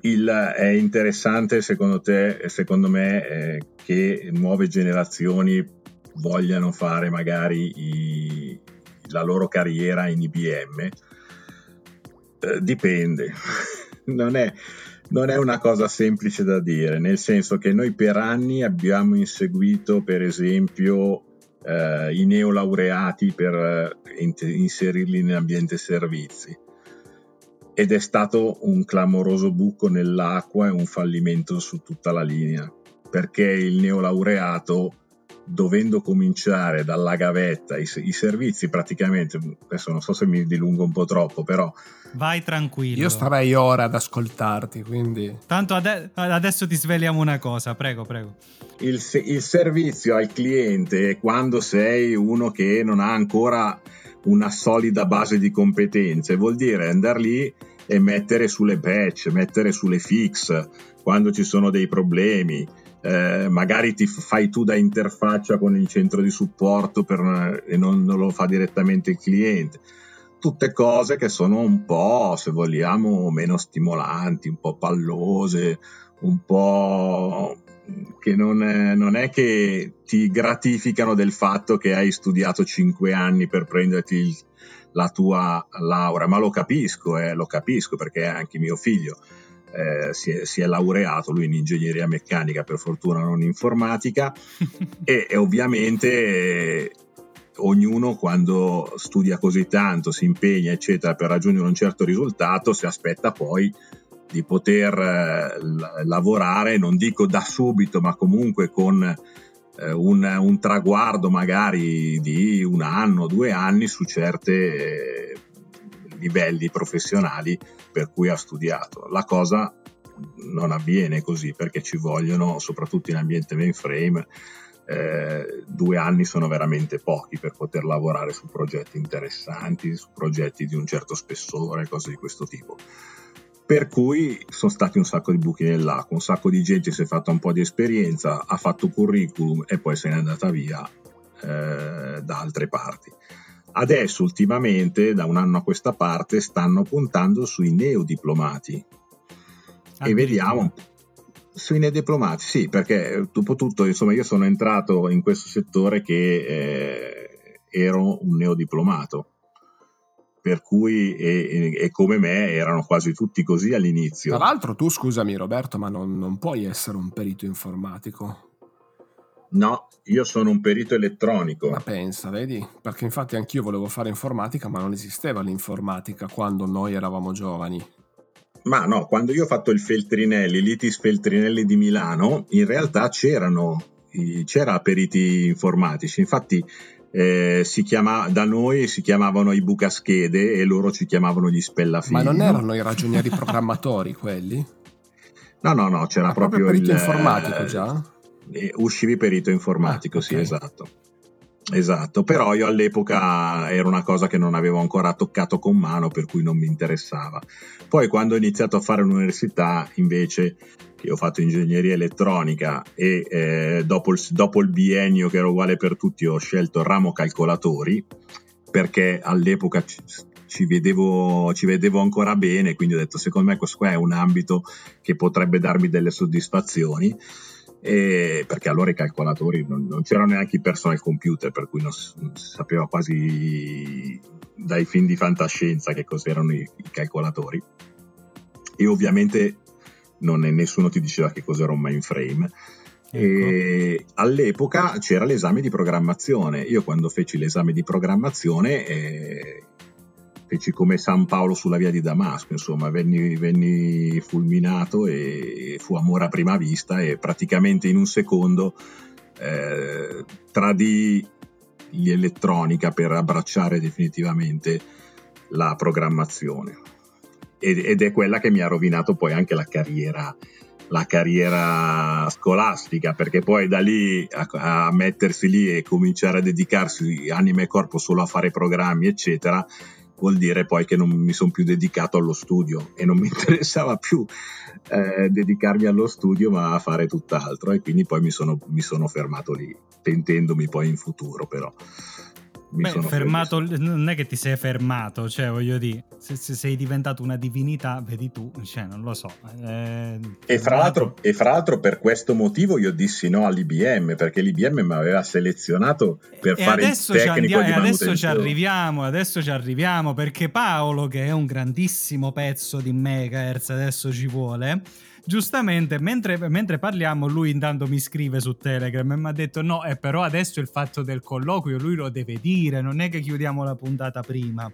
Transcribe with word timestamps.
il, 0.02 0.28
è 0.28 0.68
interessante 0.68 1.62
secondo 1.62 2.02
te, 2.02 2.44
secondo 2.48 2.90
me, 2.90 3.28
eh, 3.28 3.62
che 3.84 4.30
nuove 4.34 4.68
generazioni 4.68 5.78
vogliano 6.16 6.72
fare 6.72 7.10
magari 7.10 7.72
i, 7.76 8.60
la 9.10 9.24
loro 9.24 9.48
carriera 9.48 10.08
in 10.08 10.22
IBM? 10.22 10.90
Eh, 12.40 12.62
dipende, 12.62 13.34
non, 14.06 14.36
è, 14.36 14.52
non 15.10 15.30
è 15.30 15.38
una 15.38 15.60
cosa 15.60 15.88
semplice 15.88 16.44
da 16.44 16.60
dire, 16.60 17.00
nel 17.00 17.18
senso 17.18 17.58
che 17.58 17.74
noi 17.74 17.94
per 17.94 18.18
anni 18.18 18.64
abbiamo 18.64 19.16
inseguito, 19.16 20.02
per 20.04 20.22
esempio, 20.22 21.24
eh, 21.64 22.14
i 22.14 22.26
neolaureati 22.26 23.34
per 23.34 23.54
eh, 23.54 24.34
inserirli 24.46 25.20
in 25.20 25.34
ambiente 25.34 25.78
servizi 25.78 26.58
ed 27.74 27.92
è 27.92 28.00
stato 28.00 28.58
un 28.62 28.84
clamoroso 28.84 29.52
buco 29.52 29.88
nell'acqua 29.88 30.68
e 30.68 30.72
un 30.72 30.86
fallimento 30.86 31.60
su 31.60 31.82
tutta 31.82 32.12
la 32.12 32.24
linea 32.24 32.70
perché 33.10 33.44
il 33.44 33.80
neolaureato 33.80 34.94
dovendo 35.52 36.02
cominciare 36.02 36.84
dalla 36.84 37.16
gavetta, 37.16 37.78
i, 37.78 37.88
i, 38.04 38.12
servizi 38.12 38.70
praticamente, 38.70 39.40
adesso 39.66 39.92
non 39.92 40.02
so 40.02 40.14
se 40.14 40.28
mi 40.28 40.46
dilungo 40.46 40.84
un 40.84 40.92
po' 40.92 41.06
troppo, 41.06 41.44
però... 41.44 41.72
Vai 42.14 42.44
tranquillo. 42.44 43.02
Io 43.02 43.10
starei 43.10 43.54
ora 43.56 43.86
ad 43.86 43.96
ascoltarti, 43.96 44.84
quindi... 44.84 45.36
Tanto 45.48 45.74
ade- 45.74 46.12
adesso 46.14 46.68
ti 46.68 46.76
sveliamo 46.76 47.20
una 47.20 47.40
cosa, 47.40 47.74
prego, 47.74 48.06
prego. 48.06 48.36
Il, 48.80 49.02
il 49.26 49.42
servizio 49.42 50.16
al 50.16 50.32
cliente, 50.32 51.18
quando 51.18 51.62
sei 51.62 52.16
uno 52.16 52.52
che 52.52 52.84
non 52.84 53.00
ha 53.00 53.12
ancora 53.12 53.80
una 54.26 54.52
solida 54.52 55.06
base 55.06 55.40
di 55.40 55.50
competenze, 55.50 56.36
vuol 56.36 56.56
dire 56.56 56.90
andare 56.90 57.20
lì 57.20 57.54
e 57.86 58.00
mettere 58.00 58.48
sulle 58.48 58.78
patch, 58.78 59.28
mettere 59.32 59.72
sulle 59.72 59.98
fix, 59.98 60.70
quando 61.02 61.32
ci 61.32 61.44
sono 61.44 61.72
dei 61.72 61.88
problemi, 61.88 62.68
eh, 63.02 63.48
magari 63.50 63.94
ti 63.94 64.06
fai 64.08 64.50
tu 64.50 64.64
da 64.64 64.76
interfaccia 64.76 65.58
con 65.58 65.76
il 65.76 65.88
centro 65.88 66.22
di 66.22 66.30
supporto 66.30 67.04
per, 67.04 67.64
e 67.66 67.78
non, 67.78 68.04
non, 68.04 68.18
lo 68.18 68.30
fa 68.30 68.46
direttamente 68.46 69.12
il 69.12 69.18
cliente. 69.18 69.80
Tutte 70.40 70.72
cose 70.72 71.18
che 71.18 71.30
sono 71.30 71.60
un 71.60 71.86
po', 71.86 72.36
se 72.38 72.52
vogliamo, 72.52 73.30
meno 73.30 73.58
stimolanti, 73.58 74.48
un 74.48 74.60
po' 74.60 74.76
pallose, 74.76 75.80
un 76.22 76.40
po' 76.46 77.58
che 78.20 78.36
non 78.36 78.64
è, 78.64 78.96
non 78.96 79.16
è 79.16 79.30
che 79.30 79.94
ti 80.06 80.30
gratificano 80.30 81.14
del 81.14 81.32
fatto 81.32 81.78
che 81.78 81.96
hai 81.96 82.12
studiato 82.12 82.64
5 82.64 83.14
anni 83.14 83.48
per 83.48 83.66
prenderti 83.66 84.16
il, 84.16 84.38
la 84.94 85.10
tua 85.10 85.66
laurea, 85.80 86.28
ma 86.28 86.38
lo 86.38 86.50
capisco, 86.50 87.18
eh, 87.18 87.34
lo 87.34 87.46
capisco 87.46 87.96
perché 87.96 88.22
è 88.22 88.28
anche 88.28 88.60
mio 88.60 88.76
figlio 88.76 89.18
eh, 89.72 90.14
si, 90.14 90.32
è, 90.32 90.46
si, 90.46 90.62
è, 90.62 90.66
laureato 90.66 91.32
lui 91.32 91.46
in 91.46 91.54
ingegneria 91.54 92.08
meccanica, 92.08 92.64
per 92.64 92.78
fortuna 92.78 93.22
non 93.22 93.42
in 93.42 93.48
informatica, 93.48 94.34
e, 95.04 95.28
e, 95.30 95.38
ovviamente 95.38 96.10
eh, 96.10 96.92
ognuno 97.58 98.16
quando 98.16 98.94
studia 98.96 99.38
così 99.38 99.68
tanto, 99.68 100.12
si 100.12 100.26
impegna, 100.26 100.72
eccetera, 100.72 101.16
per 101.16 101.30
raggiungere 101.30 101.68
un 101.68 101.76
certo 101.76 102.06
risultato, 102.06 102.74
si 102.74 102.86
aspetta 102.86 103.32
poi 103.32 103.74
di 104.32 104.44
poter 104.44 104.98
eh, 104.98 106.04
lavorare, 106.06 106.78
non 106.78 106.98
dico 106.98 107.26
da 107.26 107.42
subito, 107.42 108.00
ma 108.00 108.16
comunque 108.16 108.70
con 108.70 109.04
eh, 109.04 109.92
un, 109.92 110.24
un, 110.24 110.60
traguardo 110.60 111.30
magari 111.30 112.20
di 112.20 112.64
un 112.64 112.82
anno, 112.82 113.28
due 113.28 113.52
anni 113.52 113.88
su 113.88 114.04
certi 114.04 114.52
eh, 114.52 115.34
livelli 116.20 116.70
professionali 116.70 117.58
per 117.92 118.12
cui 118.12 118.30
ha 118.30 118.36
studiato. 118.36 119.08
La 119.10 119.24
cosa 119.24 119.74
non 120.54 120.72
avviene 120.72 121.22
così 121.22 121.54
perché 121.54 121.82
ci 121.82 121.98
vogliono, 121.98 122.60
soprattutto 122.60 123.10
in 123.10 123.18
ambiente 123.18 123.56
mainframe, 123.56 124.28
eh, 124.86 125.64
due 125.68 125.98
anni 125.98 126.26
sono 126.26 126.48
veramente 126.48 127.00
pochi 127.00 127.38
per 127.38 127.54
poter 127.56 127.84
lavorare 127.84 128.34
su 128.34 128.48
progetti 128.48 128.98
interessanti, 128.98 129.96
su 129.96 130.08
progetti 130.14 130.66
di 130.66 130.76
un 130.76 130.86
certo 130.88 131.14
spessore, 131.14 131.88
cose 131.88 132.10
di 132.10 132.16
questo 132.16 132.46
tipo. 132.46 132.76
Per 133.66 133.88
cui 133.88 134.44
sono 134.50 134.72
stati 134.72 134.98
un 134.98 135.06
sacco 135.06 135.32
di 135.32 135.38
buchi 135.38 135.64
nell'acqua, 135.64 136.16
un 136.16 136.22
sacco 136.22 136.50
di 136.50 136.64
gente 136.64 136.90
si 136.92 137.04
è 137.04 137.06
fatta 137.06 137.30
un 137.30 137.38
po' 137.38 137.54
di 137.54 137.62
esperienza, 137.62 138.46
ha 138.48 138.58
fatto 138.58 138.90
curriculum 138.90 139.64
e 139.68 139.78
poi 139.78 139.96
se 139.96 140.10
n'è 140.10 140.16
andata 140.16 140.50
via 140.50 140.84
eh, 141.42 142.22
da 142.24 142.40
altre 142.40 142.68
parti. 142.68 143.12
Adesso, 143.72 144.24
ultimamente, 144.24 145.14
da 145.14 145.26
un 145.26 145.38
anno 145.38 145.58
a 145.58 145.64
questa 145.64 145.94
parte, 145.94 146.42
stanno 146.42 146.84
puntando 146.84 147.46
sui 147.46 147.74
neodiplomati. 147.74 148.86
E 150.02 150.14
vediamo 150.14 150.74
sui 151.60 151.80
neodiplomati, 151.80 152.44
sì, 152.44 152.70
perché 152.70 153.28
dopo 153.32 153.56
tutto, 153.56 153.86
insomma, 153.86 154.14
io 154.14 154.24
sono 154.24 154.46
entrato 154.46 155.10
in 155.10 155.22
questo 155.22 155.50
settore 155.50 156.02
che 156.02 156.46
eh, 156.46 157.62
ero 157.70 158.24
un 158.26 158.38
neodiplomato. 158.38 159.34
Per 160.42 160.62
cui, 160.62 161.16
e, 161.16 161.74
e, 161.78 161.92
come 161.92 162.18
me, 162.18 162.52
erano 162.52 162.84
quasi 162.86 163.14
tutti 163.14 163.44
così 163.44 163.74
all'inizio. 163.74 164.36
Tra 164.38 164.46
l'altro, 164.46 164.74
tu 164.74 164.90
scusami, 164.90 165.36
Roberto, 165.36 165.78
ma 165.78 165.90
non, 165.90 166.18
non 166.18 166.40
puoi 166.40 166.64
essere 166.64 166.96
un 166.96 167.10
perito 167.10 167.46
informatico. 167.46 168.49
No, 169.52 169.88
io 170.04 170.24
sono 170.24 170.50
un 170.50 170.62
perito 170.62 170.96
elettronico. 170.96 171.70
Ma 171.70 171.80
pensa, 171.80 172.30
vedi? 172.30 172.66
Perché 172.82 173.06
infatti 173.06 173.36
anch'io 173.36 173.64
volevo 173.64 173.88
fare 173.88 174.10
informatica, 174.10 174.68
ma 174.68 174.80
non 174.80 174.92
esisteva 174.92 175.42
l'informatica 175.42 176.28
quando 176.28 176.66
noi 176.66 176.94
eravamo 176.94 177.32
giovani. 177.32 177.84
Ma 178.64 178.86
no, 178.86 179.06
quando 179.06 179.32
io 179.32 179.44
ho 179.44 179.48
fatto 179.48 179.72
il 179.72 179.80
Feltrinelli, 179.80 180.62
l'ITIS 180.62 181.00
Feltrinelli 181.00 181.66
di 181.66 181.78
Milano, 181.78 182.46
in 182.50 182.66
realtà 182.66 183.10
c'erano, 183.10 183.82
c'era 184.46 184.80
periti 184.82 185.46
informatici. 185.46 186.20
Infatti 186.20 186.64
eh, 187.12 187.62
si 187.64 187.84
chiama, 187.84 188.28
da 188.30 188.46
noi 188.46 188.88
si 188.88 189.02
chiamavano 189.02 189.54
i 189.54 189.62
bucaschede 189.62 190.54
e 190.54 190.64
loro 190.66 190.92
ci 190.92 191.06
chiamavano 191.06 191.50
gli 191.50 191.62
spellafigli. 191.62 192.14
Ma 192.14 192.24
non 192.24 192.42
erano 192.42 192.76
i 192.76 192.82
ragionieri 192.82 193.30
programmatori 193.30 194.14
quelli? 194.14 194.64
No, 195.62 195.74
no, 195.74 195.90
no, 195.90 196.06
c'era 196.06 196.28
Ma 196.28 196.34
proprio, 196.34 196.66
proprio 196.66 196.82
perito 196.82 196.92
il 196.92 196.98
informatico 196.98 197.66
già? 197.66 198.04
Uscivi 198.76 199.18
perito 199.18 199.50
informatico, 199.50 200.18
ah, 200.18 200.22
okay. 200.22 200.36
sì, 200.38 200.42
esatto. 200.42 200.88
Esatto, 201.72 202.24
però 202.24 202.56
io 202.56 202.66
all'epoca 202.66 203.72
era 203.72 203.88
una 203.88 204.02
cosa 204.02 204.28
che 204.28 204.40
non 204.40 204.56
avevo 204.56 204.80
ancora 204.80 205.14
toccato 205.14 205.60
con 205.60 205.78
mano, 205.78 206.08
per 206.08 206.26
cui 206.26 206.42
non 206.42 206.58
mi 206.58 206.66
interessava. 206.66 207.40
Poi 207.88 208.08
quando 208.08 208.34
ho 208.34 208.38
iniziato 208.38 208.78
a 208.78 208.82
fare 208.82 209.04
l'università, 209.04 209.88
invece, 209.96 210.56
che 210.96 211.12
ho 211.12 211.16
fatto 211.16 211.42
ingegneria 211.42 211.94
elettronica 211.94 212.84
e 212.96 213.26
eh, 213.30 213.84
dopo, 213.86 214.14
il, 214.14 214.20
dopo 214.32 214.62
il 214.62 214.70
biennio 214.70 215.30
che 215.30 215.38
era 215.38 215.48
uguale 215.48 215.78
per 215.78 215.96
tutti, 215.96 216.26
ho 216.26 216.38
scelto 216.38 216.80
il 216.80 216.86
ramo 216.86 217.12
calcolatori, 217.12 218.04
perché 218.72 219.20
all'epoca 219.22 219.84
ci, 219.86 219.98
ci, 220.48 220.66
vedevo, 220.66 221.54
ci 221.54 221.68
vedevo 221.68 222.00
ancora 222.00 222.36
bene, 222.36 222.74
quindi 222.74 222.96
ho 222.96 222.98
detto 222.98 223.20
secondo 223.20 223.52
me 223.52 223.58
questo 223.58 223.78
qua 223.78 223.92
è 223.92 223.96
un 223.96 224.12
ambito 224.12 224.64
che 225.02 225.16
potrebbe 225.16 225.60
darmi 225.60 225.88
delle 225.88 226.10
soddisfazioni 226.10 227.16
e 227.82 228.44
perché 228.46 228.70
allora 228.70 228.90
i 228.90 228.96
calcolatori 228.96 229.66
non, 229.68 229.88
non 229.88 230.02
c'erano 230.04 230.34
neanche 230.34 230.58
i 230.58 230.62
personal 230.62 231.00
computer 231.00 231.52
per 231.52 231.70
cui 231.70 231.82
non, 231.82 231.92
non, 232.16 232.36
si 232.36 232.48
sapeva 232.50 232.88
quasi 232.88 234.20
dai 234.56 234.86
film 234.86 235.06
di 235.06 235.16
fantascienza 235.16 235.94
che 235.94 236.04
cos'erano 236.04 236.54
i, 236.54 236.68
i 236.76 236.90
calcolatori. 236.92 237.62
E 238.76 238.88
ovviamente 238.88 239.58
non 240.20 240.42
nessuno 240.42 240.90
ti 240.90 241.00
diceva 241.00 241.32
che 241.32 241.44
cos'era 241.44 241.72
un 241.72 241.80
mainframe. 241.80 242.50
Ecco. 243.12 244.04
all'epoca 244.16 244.98
c'era 245.00 245.26
l'esame 245.26 245.62
di 245.62 245.70
programmazione. 245.70 246.62
Io 246.62 246.84
quando 246.84 247.10
feci 247.10 247.38
l'esame 247.38 247.74
di 247.74 247.84
programmazione 247.84 248.86
eh, 248.86 249.64
feci 250.50 250.72
come 250.72 250.98
San 250.98 251.28
Paolo 251.28 251.54
sulla 251.54 251.78
via 251.78 251.92
di 251.92 252.02
Damasco, 252.02 252.54
insomma, 252.54 252.90
venni, 252.90 253.36
venni 253.36 254.20
fulminato 254.20 255.06
e 255.06 255.78
fu 255.80 255.96
amore 255.96 256.26
a 256.26 256.28
prima 256.28 256.58
vista 256.58 257.00
e 257.02 257.20
praticamente 257.20 257.88
in 257.88 257.98
un 257.98 258.08
secondo 258.08 258.74
eh, 259.38 260.26
tradì 260.52 261.24
l'elettronica 261.92 262.90
per 262.90 263.12
abbracciare 263.12 263.80
definitivamente 263.80 264.82
la 265.50 265.76
programmazione. 265.76 266.80
Ed, 267.60 267.78
ed 267.78 268.02
è 268.02 268.12
quella 268.12 268.40
che 268.40 268.50
mi 268.50 268.62
ha 268.62 268.68
rovinato 268.68 269.14
poi 269.14 269.34
anche 269.34 269.54
la 269.54 269.66
carriera 269.66 270.36
la 270.92 271.06
carriera 271.06 272.28
scolastica, 272.32 273.14
perché 273.14 273.42
poi 273.42 273.68
da 273.68 273.78
lì 273.78 274.28
a, 274.32 274.48
a, 274.88 274.92
mettersi 274.92 275.48
lì 275.48 275.70
e 275.70 275.84
cominciare 275.84 276.40
a 276.40 276.42
dedicarsi 276.42 277.30
anima 277.30 277.62
e 277.62 277.68
corpo 277.68 278.00
solo 278.00 278.24
a 278.24 278.26
fare 278.26 278.50
programmi, 278.50 279.06
eccetera, 279.06 279.64
vuol 280.20 280.38
dire 280.38 280.66
poi 280.66 280.86
che 280.86 280.96
non 280.96 281.10
mi 281.10 281.34
sono 281.34 281.52
più 281.52 281.64
dedicato 281.64 282.18
allo 282.18 282.34
studio 282.34 282.92
e 282.96 283.06
non 283.06 283.18
mi 283.18 283.28
interessava 283.32 283.98
più 283.98 284.26
eh, 284.90 285.30
dedicarmi 285.30 285.86
allo 285.86 286.08
studio 286.08 286.52
ma 286.52 286.74
a 286.74 286.80
fare 286.80 287.08
tutt'altro 287.08 287.72
e 287.72 287.82
quindi 287.82 288.06
poi 288.06 288.22
mi 288.22 288.32
sono, 288.32 288.60
mi 288.68 288.82
sono 288.82 289.08
fermato 289.08 289.54
lì, 289.54 289.76
pentendomi 290.02 290.68
poi 290.70 290.90
in 290.90 290.98
futuro 290.98 291.46
però. 291.48 291.74
Beh, 292.72 293.02
fermato, 293.02 293.60
non 293.60 294.10
è 294.10 294.16
che 294.16 294.28
ti 294.28 294.36
sei 294.36 294.56
fermato, 294.56 295.28
cioè 295.28 295.50
voglio 295.50 295.80
dire, 295.80 296.04
se, 296.20 296.36
se, 296.36 296.54
sei 296.54 296.76
diventato 296.76 297.24
una 297.24 297.36
divinità, 297.36 298.04
vedi 298.06 298.32
tu, 298.32 298.52
cioè 298.64 298.84
non 298.84 299.02
lo 299.02 299.16
so. 299.16 299.32
Eh, 299.64 300.20
e, 300.46 300.60
fra 300.60 300.78
l'altro, 300.78 301.16
e, 301.22 301.34
fra 301.34 301.52
l'altro, 301.52 301.80
per 301.80 301.98
questo 301.98 302.36
motivo 302.36 302.78
io 302.78 302.92
dissi 302.92 303.28
no 303.28 303.48
all'IBM, 303.48 304.16
perché 304.16 304.42
l'IBM 304.42 304.82
mi 304.82 304.94
aveva 304.94 305.24
selezionato 305.24 306.20
per 306.40 306.60
e 306.60 306.64
fare 306.64 306.86
il 306.86 306.96
tecnico 306.96 307.58
andiamo, 307.58 307.64
di 307.64 307.72
E 307.72 307.74
adesso 307.74 308.16
ci 308.16 308.26
arriviamo, 308.28 309.04
adesso 309.04 309.42
ci 309.42 309.50
arriviamo, 309.50 310.14
perché 310.14 310.50
Paolo, 310.50 311.08
che 311.08 311.26
è 311.26 311.32
un 311.32 311.48
grandissimo 311.48 312.32
pezzo 312.32 312.80
di 312.80 312.94
megahertz, 312.94 313.72
adesso 313.72 314.12
ci 314.14 314.28
vuole 314.28 314.82
giustamente 315.30 316.00
mentre, 316.00 316.50
mentre, 316.50 316.80
parliamo 316.80 317.28
lui 317.28 317.52
intanto 317.52 317.86
mi 317.86 318.00
scrive 318.00 318.40
su 318.40 318.58
Telegram 318.58 319.12
e 319.12 319.16
mi 319.16 319.28
ha 319.28 319.32
detto 319.32 319.62
no, 319.62 319.84
eh, 319.84 319.96
però 319.96 320.24
adesso 320.24 320.60
il 320.60 320.68
fatto 320.68 321.04
del 321.04 321.22
colloquio 321.22 321.78
lui 321.78 321.94
lo 321.94 322.10
deve 322.10 322.40
dire, 322.42 322.82
non 322.82 323.00
è 323.00 323.10
che 323.10 323.20
chiudiamo 323.20 323.64
la 323.64 323.76
puntata 323.76 324.22
prima. 324.22 324.72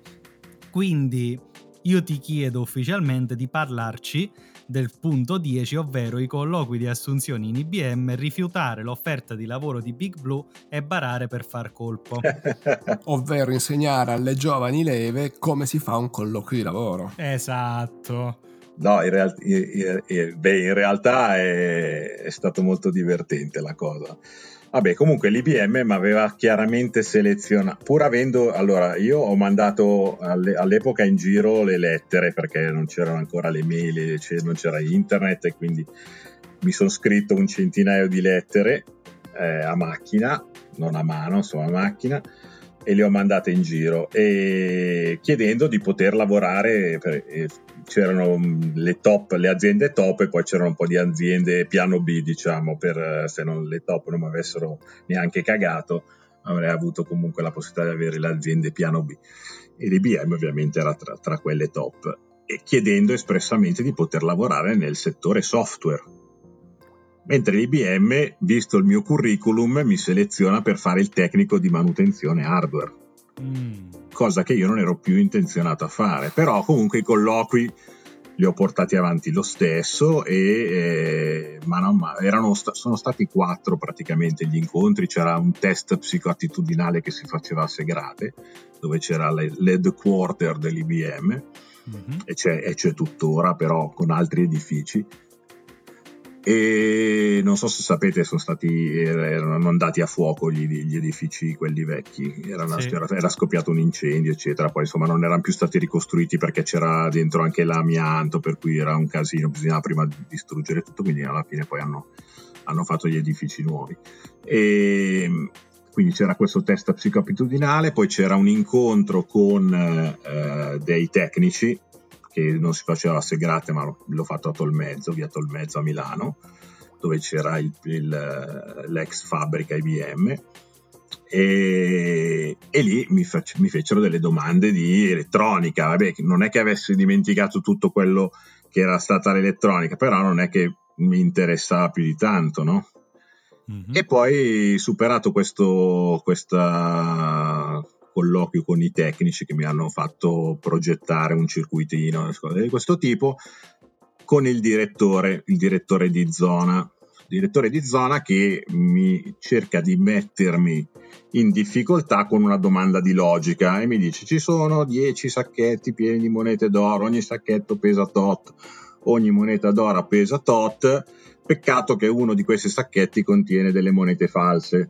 Quindi 0.72 1.38
io 1.82 2.04
ti 2.04 2.20
chiedo 2.20 2.62
ufficialmente 2.62 3.36
di 3.36 3.50
parlarci 3.50 4.32
del 4.66 4.92
punto 4.98 5.38
10, 5.38 5.76
ovvero 5.76 6.20
i 6.20 6.26
colloqui 6.26 6.78
di 6.78 6.88
assunzioni 6.88 7.50
in 7.50 7.58
IBM, 7.58 8.16
rifiutare 8.16 8.82
l'offerta 8.82 9.36
di 9.36 9.46
lavoro 9.46 9.82
di 9.82 9.92
Big 9.92 10.18
Blue 10.18 10.46
e 10.70 10.82
barare 10.82 11.28
per 11.28 11.46
far 11.46 11.74
colpo. 11.74 12.22
ovvero 13.04 13.52
insegnare 13.52 14.14
alle 14.14 14.36
giovani 14.36 14.86
leve 14.86 15.34
come 15.38 15.66
si 15.66 15.80
fa 15.80 15.98
un 15.98 16.10
colloquio 16.10 16.60
di 16.60 16.64
lavoro. 16.64 17.12
Esatto. 17.18 18.40
No, 18.78 19.02
in, 19.04 19.10
real- 19.10 19.36
in, 19.40 20.02
in, 20.08 20.36
beh, 20.38 20.60
in 20.60 20.74
realtà 20.74 21.38
è, 21.38 22.16
è, 22.16 22.30
stato 22.30 22.62
molto 22.62 22.90
divertente 22.90 23.62
la 23.62 23.74
cosa. 23.74 24.18
Vabbè, 24.72 24.94
comunque 24.94 25.30
l'IBM 25.30 25.84
mi 25.86 25.94
aveva 25.94 26.34
chiaramente 26.36 27.02
selezionato, 27.02 27.84
pur 27.86 28.02
avendo, 28.02 28.52
allora 28.52 28.98
io 28.98 29.20
ho 29.20 29.36
mandato 29.38 30.18
alle, 30.20 30.56
all'epoca 30.56 31.06
in 31.06 31.16
giro 31.16 31.64
le 31.64 31.78
lettere 31.78 32.34
perché 32.34 32.70
non 32.72 32.86
c'erano 32.86 33.18
ancora 33.18 33.50
le 33.50 33.64
mail, 33.64 34.20
non 34.44 34.54
c'era 34.56 34.82
internet 34.82 35.46
e 35.46 35.54
quindi 35.54 35.86
mi 36.64 36.72
sono 36.72 36.90
scritto 36.90 37.36
un 37.36 37.48
centinaio 37.48 38.10
di 38.10 38.20
lettere 38.20 38.84
eh, 39.38 39.60
a 39.62 39.76
macchina, 39.78 40.44
non 40.76 40.96
a 40.96 41.04
mano, 41.04 41.38
insomma 41.38 41.66
a 41.66 41.72
macchina 41.72 42.22
e 42.86 42.94
le 42.94 43.04
ho 43.04 43.10
mandate 43.10 43.52
in 43.52 43.62
giro 43.64 44.08
chiedendo 44.08 45.68
di 45.68 45.80
poter 45.80 46.14
lavorare 46.14 46.98
per, 47.00 47.24
c'erano 47.84 48.38
mm, 48.38 48.76
le 48.76 49.00
top 49.02 49.34
le 49.34 49.50
aziende 49.50 49.92
top 49.92 50.22
e 50.22 50.30
poi 50.30 50.44
c'erano 50.44 50.70
un 50.70 50.76
po' 50.76 50.88
di 50.88 50.96
aziende 50.96 51.66
piano 51.66 52.00
B 52.00 52.22
diciamo 52.22 52.78
per 52.78 52.98
eh, 52.98 53.28
se 53.28 53.44
non 53.44 53.66
le 53.66 53.84
top 53.84 54.10
non 54.10 54.22
mi 54.22 54.28
avessero 54.28 54.80
neanche 55.08 55.42
cagato 55.42 56.04
avrei 56.46 56.70
avuto 56.70 57.04
comunque 57.04 57.44
la 57.44 57.52
possibilità 57.52 57.90
di 57.90 57.96
avere 57.96 58.20
le 58.20 58.28
aziende 58.28 58.72
piano 58.72 59.04
B. 59.04 59.12
E 59.78 59.88
l'IBM 59.88 60.32
ovviamente 60.32 60.80
era 60.80 60.94
tra, 60.96 61.18
tra 61.18 61.38
quelle 61.38 61.70
top 61.70 62.18
e 62.46 62.62
chiedendo 62.64 63.14
espressamente 63.14 63.84
di 63.84 63.94
poter 63.94 64.24
lavorare 64.24 64.76
nel 64.76 64.96
settore 64.96 65.42
software 65.42 66.04
mentre 67.26 67.56
l'IBM, 67.56 68.36
visto 68.40 68.78
il 68.78 68.84
mio 68.84 69.02
curriculum, 69.02 69.82
mi 69.84 69.98
seleziona 69.98 70.62
per 70.62 70.78
fare 70.78 71.02
il 71.02 71.10
tecnico 71.10 71.60
di 71.60 71.70
manutenzione 71.70 72.44
hardware. 72.44 72.94
Mm. 73.42 73.90
Cosa 74.12 74.44
che 74.44 74.54
io 74.54 74.68
non 74.68 74.80
ero 74.80 74.98
più 74.98 75.18
intenzionato 75.18 75.84
a 75.84 75.90
fare, 75.90 76.32
però 76.34 76.64
comunque 76.64 77.00
i 77.00 77.04
colloqui 77.04 77.72
li 78.38 78.46
ho 78.46 78.54
portati 78.54 78.96
avanti 78.96 79.32
lo 79.32 79.42
stesso 79.42 80.26
e 80.26 80.36
eh, 80.36 81.60
mano 81.66 81.88
a 81.88 81.94
mano 81.94 82.18
erano, 82.20 82.54
sono 82.54 82.96
stati 82.96 83.26
quattro 83.26 83.78
praticamente 83.78 84.46
gli 84.46 84.58
incontri, 84.58 85.08
c'era 85.08 85.38
un 85.38 85.52
test 85.52 85.98
psicoattitudinale 85.98 87.02
che 87.02 87.12
si 87.12 87.26
faceva 87.26 87.64
a 87.64 87.68
Segrate, 87.68 88.34
dove 88.80 89.00
c'era 89.00 89.32
l'headquarter 89.32 90.58
dell'IBM 90.58 91.44
mm-hmm. 91.90 92.20
e, 92.26 92.34
c'è, 92.34 92.62
e 92.64 92.74
c'è 92.74 92.94
tuttora 92.94 93.56
però 93.56 93.90
con 93.90 94.12
altri 94.12 94.44
edifici 94.44 95.06
e 96.48 97.42
non 97.44 97.58
so 97.58 97.68
se 97.68 97.82
sapete 97.82 98.24
sono 98.24 98.40
stati 98.40 99.00
erano 99.00 99.68
andati 99.68 100.02
a 100.02 100.06
fuoco 100.06 100.52
gli, 100.52 100.68
gli 100.68 100.96
edifici 100.96 101.56
quelli 101.56 101.84
vecchi. 101.84 102.44
Era, 102.46 102.68
sì. 102.80 102.90
era, 102.90 103.08
era, 103.10 103.30
scoppiato 103.30 103.72
un 103.72 103.80
incendio 103.80 104.32
eccetera. 104.32 104.70
Poi 104.70 104.84
insomma 104.84 105.08
non 105.08 105.24
erano 105.24 105.42
più 105.42 105.52
stati 105.52 105.80
ricostruiti 105.80 106.38
perché 106.38 106.62
c'era 106.62 107.10
dentro 107.10 107.42
anche 107.42 107.64
l'amianto 107.64 108.40
per 108.40 108.60
cui 108.60 108.78
era 108.78 108.96
un 108.96 109.08
casino. 109.08 109.50
Bisognava 109.50 109.80
prima 109.80 110.08
distruggere 110.28 110.84
tutto 110.84 111.02
quindi 111.02 111.24
alla 111.24 111.44
fine 111.50 111.66
poi 111.66 111.80
hanno, 111.80 112.10
hanno 112.66 112.84
fatto 112.84 113.08
gli 113.08 113.18
edifici 113.18 113.64
nuovi. 113.64 113.98
E 114.44 115.50
quindi 115.92 116.14
c'era 116.14 116.36
questo 116.36 116.62
test 116.62 116.94
psicoabitudinale 116.94 117.94
poi 117.94 118.08
c'era 118.08 118.36
un 118.36 118.50
incontro 118.50 119.24
con 119.24 119.74
eh, 119.74 120.80
dei 120.84 121.10
tecnici 121.10 121.80
che 122.36 122.42
non 122.60 122.74
si 122.74 122.84
faceva 122.84 123.16
a 123.16 123.22
Segrate 123.22 123.72
ma 123.72 123.86
l'ho 123.86 124.24
fatto 124.26 124.50
a 124.50 124.52
Tolmezzo, 124.52 125.14
via 125.14 125.30
Tolmezzo 125.30 125.80
a 125.80 125.82
Milano, 125.82 126.36
dove 127.00 127.18
c'era 127.20 127.58
il, 127.60 127.72
il, 127.84 128.86
l'ex 128.90 129.24
fabbrica 129.24 129.76
IBM 129.76 130.36
e, 131.30 132.58
e 132.70 132.82
lì 132.82 133.06
mi, 133.10 133.24
fac- 133.24 133.58
mi, 133.60 133.70
fecero 133.70 134.02
delle 134.02 134.20
domande 134.20 134.74
di 134.74 135.10
elettronica, 135.10 135.88
vabbè 135.88 136.12
non 136.18 136.44
è 136.44 136.50
che 136.50 136.60
avessi 136.60 136.94
dimenticato 136.96 137.62
tutto 137.62 137.90
quello 137.90 138.32
che 138.70 138.82
era 138.82 138.98
stata 138.98 139.32
l'elettronica, 139.32 139.96
però 139.96 140.22
non 140.22 140.42
è 140.42 140.50
che 140.50 140.76
mi 140.98 141.22
interessava 141.22 141.90
più 141.90 142.04
di 142.04 142.18
tanto, 142.18 142.64
no? 142.64 142.90
Mm-hmm. 143.72 143.96
E 143.96 144.06
poi 144.06 144.78
superato 144.78 145.32
questo, 145.32 146.20
questa 146.22 147.65
colloquio 148.16 148.64
con 148.64 148.82
i 148.82 148.92
tecnici 148.92 149.44
che 149.44 149.54
mi 149.54 149.66
hanno 149.66 149.90
fatto 149.90 150.58
progettare 150.62 151.34
un 151.34 151.48
circuitino 151.48 152.32
di 152.54 152.70
questo 152.70 152.98
tipo 152.98 153.36
con 154.24 154.48
il 154.48 154.62
direttore, 154.62 155.44
il 155.48 155.58
direttore 155.58 156.10
di 156.10 156.32
zona, 156.32 156.90
direttore 157.28 157.70
di 157.70 157.84
zona 157.84 158.22
che 158.22 158.64
mi 158.70 159.36
cerca 159.40 159.82
di 159.82 159.98
mettermi 159.98 160.88
in 161.32 161.52
difficoltà 161.52 162.26
con 162.26 162.42
una 162.42 162.56
domanda 162.56 163.02
di 163.02 163.12
logica 163.12 163.82
e 163.82 163.86
mi 163.86 163.98
dice 163.98 164.26
ci 164.26 164.40
sono 164.40 164.86
10 164.86 165.28
sacchetti 165.28 165.94
pieni 165.94 166.20
di 166.20 166.30
monete 166.30 166.70
d'oro, 166.70 167.04
ogni 167.04 167.22
sacchetto 167.22 167.76
pesa 167.76 168.06
tot, 168.06 168.54
ogni 169.04 169.30
moneta 169.30 169.72
d'oro 169.72 170.08
pesa 170.08 170.40
tot, 170.40 171.04
peccato 171.46 171.98
che 171.98 172.08
uno 172.08 172.34
di 172.34 172.46
questi 172.46 172.70
sacchetti 172.70 173.24
contiene 173.24 173.74
delle 173.74 173.92
monete 173.92 174.30
false 174.30 174.90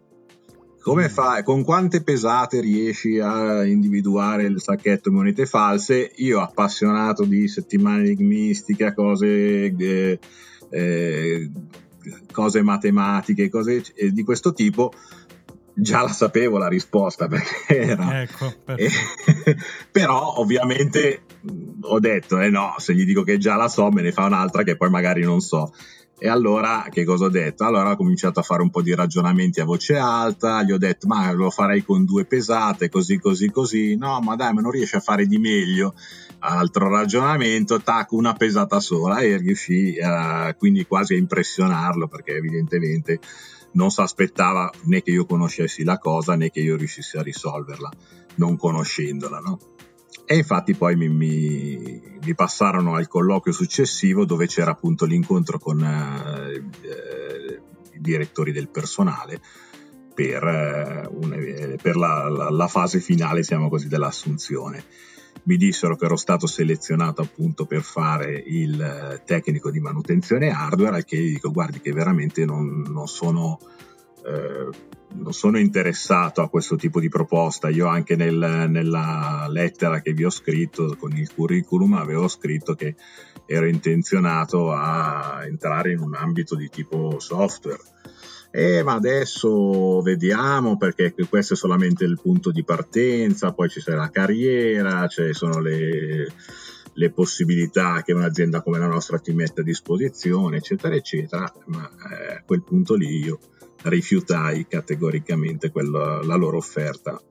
come 0.85 1.09
fai, 1.09 1.41
con 1.41 1.63
quante 1.63 2.03
pesate 2.03 2.61
riesci 2.61 3.17
a 3.17 3.65
individuare 3.65 4.43
il 4.43 4.61
sacchetto 4.61 5.11
monete 5.11 5.47
false? 5.47 6.11
Io 6.17 6.39
appassionato 6.39 7.25
di 7.25 7.47
settimane 7.47 8.03
enigmistica, 8.03 8.93
cose, 8.93 9.73
eh, 9.75 10.19
eh, 10.69 11.51
cose 12.31 12.61
matematiche, 12.61 13.49
cose 13.49 13.81
di 14.11 14.23
questo 14.23 14.53
tipo, 14.53 14.93
già 15.73 16.03
la 16.03 16.09
sapevo 16.09 16.59
la 16.59 16.67
risposta 16.67 17.25
perché 17.27 17.79
era... 17.79 18.21
Ecco, 18.21 18.53
però 19.89 20.35
ovviamente 20.37 21.23
ho 21.81 21.99
detto, 21.99 22.39
eh 22.39 22.49
no, 22.51 22.75
se 22.77 22.93
gli 22.93 23.05
dico 23.05 23.23
che 23.23 23.39
già 23.39 23.55
la 23.55 23.69
so, 23.69 23.89
me 23.89 24.03
ne 24.03 24.11
fa 24.11 24.25
un'altra 24.25 24.61
che 24.61 24.77
poi 24.77 24.91
magari 24.91 25.23
non 25.23 25.39
so. 25.39 25.73
E 26.17 26.29
allora 26.29 26.87
che 26.89 27.03
cosa 27.03 27.25
ho 27.25 27.29
detto? 27.29 27.65
Allora 27.65 27.91
ho 27.91 27.95
cominciato 27.97 28.39
a 28.39 28.43
fare 28.43 28.61
un 28.61 28.69
po' 28.69 28.81
di 28.81 28.95
ragionamenti 28.95 29.59
a 29.59 29.65
voce 29.65 29.97
alta, 29.97 30.63
gli 30.63 30.71
ho 30.71 30.77
detto 30.77 31.07
ma 31.07 31.29
lo 31.33 31.49
farei 31.49 31.83
con 31.83 32.05
due 32.05 32.23
pesate, 32.25 32.87
così 32.89 33.19
così 33.19 33.51
così, 33.51 33.95
no 33.97 34.21
ma 34.21 34.35
dai 34.35 34.53
ma 34.53 34.61
non 34.61 34.71
riesci 34.71 34.95
a 34.95 35.01
fare 35.01 35.25
di 35.25 35.37
meglio, 35.37 35.93
altro 36.39 36.89
ragionamento, 36.89 37.81
tac 37.81 38.11
una 38.13 38.33
pesata 38.33 38.79
sola 38.79 39.19
e 39.19 39.35
riuscì 39.37 39.97
uh, 39.99 40.55
quindi 40.57 40.85
quasi 40.85 41.15
a 41.15 41.17
impressionarlo 41.17 42.07
perché 42.07 42.35
evidentemente 42.35 43.19
non 43.71 43.89
si 43.91 43.99
aspettava 43.99 44.71
né 44.83 45.01
che 45.01 45.11
io 45.11 45.25
conoscessi 45.25 45.83
la 45.83 45.97
cosa 45.97 46.35
né 46.35 46.49
che 46.49 46.61
io 46.61 46.77
riuscissi 46.77 47.17
a 47.17 47.21
risolverla 47.21 47.91
non 48.35 48.55
conoscendola, 48.57 49.39
no? 49.39 49.74
E 50.25 50.37
infatti 50.37 50.73
poi 50.73 50.95
mi, 50.95 51.07
mi, 51.07 52.01
mi, 52.23 52.35
passarono 52.35 52.95
al 52.95 53.07
colloquio 53.07 53.53
successivo 53.53 54.25
dove 54.25 54.47
c'era 54.47 54.71
appunto 54.71 55.05
l'incontro 55.05 55.59
con 55.59 55.83
eh, 55.83 56.63
eh, 56.81 57.61
i 57.93 58.01
direttori 58.01 58.51
del 58.51 58.69
personale 58.69 59.39
per, 60.15 60.43
eh, 60.43 61.07
un, 61.11 61.33
eh, 61.33 61.77
per 61.79 61.95
la, 61.95 62.27
la, 62.27 62.49
la, 62.49 62.67
fase 62.67 62.99
finale, 62.99 63.41
diciamo 63.41 63.69
così, 63.69 63.87
dell'assunzione. 63.87 64.83
Mi 65.43 65.57
dissero 65.57 65.95
che 65.95 66.05
ero 66.05 66.15
stato 66.15 66.47
selezionato 66.47 67.21
appunto 67.21 67.65
per 67.65 67.83
fare 67.83 68.41
il 68.47 68.81
eh, 68.81 69.21
tecnico 69.25 69.69
di 69.69 69.79
manutenzione 69.79 70.49
hardware, 70.49 70.95
al 70.95 71.05
che 71.05 71.17
gli 71.17 71.33
dico 71.33 71.51
guardi 71.51 71.81
che 71.81 71.91
veramente 71.91 72.45
non, 72.45 72.83
non 72.87 73.07
sono 73.07 73.59
eh, 74.25 74.69
non 75.13 75.33
sono 75.33 75.57
interessato 75.59 76.41
a 76.41 76.49
questo 76.49 76.75
tipo 76.75 76.99
di 76.99 77.09
proposta. 77.09 77.69
Io 77.69 77.87
anche 77.87 78.15
nel, 78.15 78.67
nella 78.69 79.47
lettera 79.49 80.01
che 80.01 80.13
vi 80.13 80.25
ho 80.25 80.29
scritto 80.29 80.95
con 80.99 81.15
il 81.15 81.31
curriculum 81.33 81.93
avevo 81.93 82.27
scritto 82.27 82.73
che 82.75 82.95
ero 83.45 83.67
intenzionato 83.67 84.71
a 84.71 85.45
entrare 85.45 85.91
in 85.91 85.99
un 85.99 86.15
ambito 86.15 86.55
di 86.55 86.69
tipo 86.69 87.19
software. 87.19 87.81
Eh, 88.51 88.83
ma 88.83 88.93
adesso 88.93 90.01
vediamo 90.01 90.77
perché 90.77 91.13
questo 91.27 91.55
è 91.55 91.57
solamente 91.57 92.05
il 92.05 92.17
punto 92.21 92.51
di 92.51 92.63
partenza, 92.63 93.51
poi 93.51 93.67
ci 93.67 93.81
sarà 93.81 93.97
la 93.97 94.09
carriera, 94.09 95.07
ci 95.07 95.33
sono 95.33 95.59
le, 95.59 96.31
le 96.93 97.11
possibilità 97.11 98.01
che 98.01 98.13
un'azienda 98.13 98.61
come 98.61 98.79
la 98.79 98.87
nostra 98.87 99.19
ti 99.19 99.33
mette 99.33 99.59
a 99.59 99.63
disposizione, 99.63 100.57
eccetera, 100.57 100.95
eccetera. 100.95 101.51
Ma 101.65 101.89
eh, 101.89 102.35
a 102.35 102.43
quel 102.45 102.63
punto 102.63 102.95
lì 102.95 103.25
io 103.25 103.39
rifiutai 103.83 104.65
categoricamente 104.67 105.71
quella, 105.71 106.21
la 106.23 106.35
loro 106.35 106.57
offerta. 106.57 107.21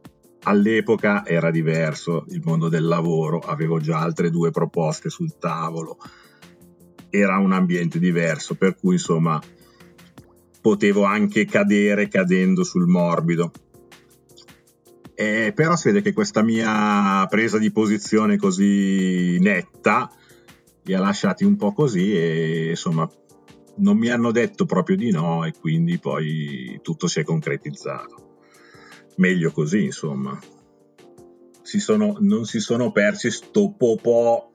All'epoca 0.47 1.25
era 1.25 1.51
diverso 1.51 2.27
il 2.29 2.43
mondo 2.45 2.69
del 2.69 2.87
lavoro, 2.87 3.39
avevo 3.39 3.79
già 3.79 3.99
altre 3.99 4.31
due 4.31 4.51
proposte 4.51 5.09
sul 5.09 5.39
tavolo, 5.39 5.97
era 7.09 7.39
un 7.39 7.53
ambiente 7.53 7.99
diverso, 7.99 8.55
per 8.55 8.77
cui 8.77 8.95
insomma 8.95 9.41
potevo 10.61 11.05
anche 11.05 11.45
cadere 11.47 12.09
cadendo 12.09 12.65
sul 12.65 12.87
morbido. 12.87 13.53
Eh, 15.15 15.53
però 15.55 15.77
si 15.77 15.89
vede 15.89 16.03
che 16.03 16.13
questa 16.13 16.43
mia 16.43 17.25
presa 17.29 17.57
di 17.59 17.71
posizione 17.71 18.37
così 18.37 19.39
netta 19.39 20.11
li 20.83 20.95
ha 20.95 21.01
lasciati 21.01 21.45
un 21.45 21.57
po' 21.57 21.73
così 21.73 22.15
e 22.17 22.71
insomma 22.71 23.09
non 23.77 23.97
mi 23.97 24.09
hanno 24.09 24.31
detto 24.31 24.65
proprio 24.65 24.97
di 24.97 25.11
no 25.11 25.45
e 25.45 25.53
quindi 25.53 25.99
poi 25.99 26.79
tutto 26.83 27.07
si 27.07 27.21
è 27.21 27.25
concretizzato. 27.25 28.39
Meglio 29.17 29.51
così, 29.51 29.85
insomma. 29.85 30.39
Si 31.63 31.81
sono, 31.81 32.17
non 32.21 32.45
si 32.45 32.61
sono 32.61 32.93
persi 32.93 33.31
sto 33.31 33.73
po' 33.73 34.51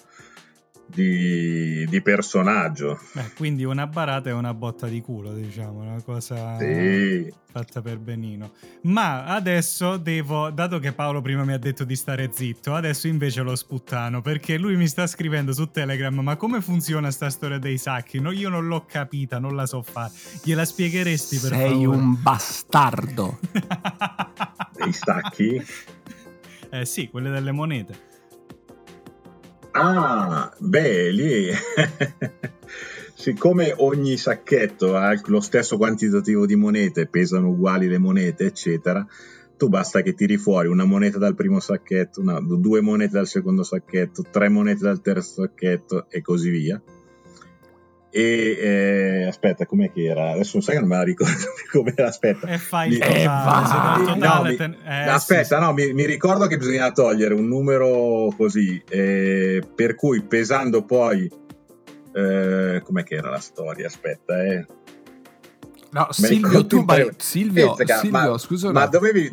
di, 0.93 1.85
di 1.87 2.01
personaggio. 2.01 2.99
Beh, 3.13 3.31
quindi 3.35 3.63
una 3.63 3.87
barata 3.87 4.29
e 4.29 4.33
una 4.33 4.53
botta 4.53 4.87
di 4.87 5.01
culo, 5.01 5.33
diciamo, 5.33 5.81
una 5.81 6.01
cosa 6.01 6.57
sì. 6.57 7.31
fatta 7.51 7.81
per 7.81 7.99
benino. 7.99 8.51
Ma 8.83 9.25
adesso 9.25 9.97
devo, 9.97 10.49
dato 10.49 10.79
che 10.79 10.91
Paolo 10.91 11.21
prima 11.21 11.43
mi 11.43 11.53
ha 11.53 11.57
detto 11.57 11.83
di 11.83 11.95
stare 11.95 12.29
zitto, 12.33 12.73
adesso 12.73 13.07
invece 13.07 13.41
lo 13.41 13.55
sputtano 13.55 14.21
perché 14.21 14.57
lui 14.57 14.75
mi 14.75 14.87
sta 14.87 15.05
scrivendo 15.05 15.53
su 15.53 15.69
Telegram, 15.69 16.17
ma 16.19 16.35
come 16.35 16.61
funziona 16.61 17.11
sta 17.11 17.29
storia 17.29 17.59
dei 17.59 17.77
sacchi? 17.77 18.19
No, 18.19 18.31
io 18.31 18.49
non 18.49 18.67
l'ho 18.67 18.85
capita, 18.85 19.39
non 19.39 19.55
la 19.55 19.65
so 19.65 19.81
fare. 19.81 20.11
Gliela 20.43 20.65
spiegheresti 20.65 21.37
per 21.37 21.49
Sei 21.49 21.69
favore? 21.69 21.75
Sei 21.75 21.85
un 21.85 22.21
bastardo. 22.21 23.39
dei 24.75 24.93
sacchi? 24.93 25.65
Eh 26.71 26.85
sì, 26.85 27.09
quelle 27.09 27.29
delle 27.29 27.51
monete. 27.51 28.07
Ah, 29.81 30.51
beh, 30.57 31.09
lì. 31.09 31.47
Siccome 33.15 33.73
ogni 33.77 34.17
sacchetto 34.17 34.97
ha 34.97 35.17
lo 35.27 35.39
stesso 35.39 35.77
quantitativo 35.77 36.45
di 36.45 36.57
monete, 36.57 37.07
pesano 37.07 37.51
uguali 37.51 37.87
le 37.87 37.97
monete, 37.97 38.43
eccetera, 38.43 39.07
tu 39.55 39.69
basta 39.69 40.01
che 40.01 40.13
tiri 40.13 40.35
fuori 40.35 40.67
una 40.67 40.83
moneta 40.83 41.17
dal 41.17 41.33
primo 41.33 41.61
sacchetto, 41.61 42.19
una, 42.19 42.41
due 42.41 42.81
monete 42.81 43.13
dal 43.13 43.27
secondo 43.27 43.63
sacchetto, 43.63 44.25
tre 44.29 44.49
monete 44.49 44.83
dal 44.83 45.01
terzo 45.01 45.43
sacchetto 45.43 46.07
e 46.09 46.21
così 46.21 46.49
via 46.49 46.81
e 48.11 48.57
eh, 48.59 49.27
aspetta, 49.27 49.65
com'è 49.65 49.91
che 49.91 50.05
era? 50.05 50.31
Adesso 50.31 50.51
non 50.53 50.63
sai 50.63 50.75
che 50.75 50.79
non 50.79 50.89
me 50.89 50.95
la 50.97 51.03
ricordo 51.03 51.33
più 51.55 51.79
come 51.79 51.93
era. 51.95 52.07
Aspetta, 52.07 52.47
e 52.47 52.57
fai 52.57 52.97
eh, 52.97 53.23
totale, 53.23 54.15
no, 54.15 54.55
ten... 54.55 54.75
eh, 54.83 55.09
aspetta, 55.09 55.57
sì, 55.57 55.63
no, 55.63 55.73
mi, 55.73 55.93
mi, 55.93 56.05
ricordo 56.05 56.47
che 56.47 56.57
bisogna 56.57 56.91
togliere 56.91 57.33
un 57.33 57.47
numero 57.47 58.33
così, 58.35 58.81
eh, 58.89 59.61
per 59.75 59.95
cui 59.95 60.21
pesando 60.21 60.83
poi, 60.83 61.29
eh, 62.13 62.81
com'è 62.83 63.03
che 63.03 63.15
era 63.15 63.29
la 63.29 63.39
storia? 63.39 63.87
Aspetta, 63.87 64.43
eh. 64.43 64.65
No, 65.91 66.07
Silvio, 66.11 66.67
tu 66.67 66.85
vai, 66.85 67.09
Silvio, 67.17 67.75
Silvio, 67.75 68.11
ma, 68.11 68.37
scusa, 68.37 68.71
ma 68.71 68.85
dovevi, 68.85 69.31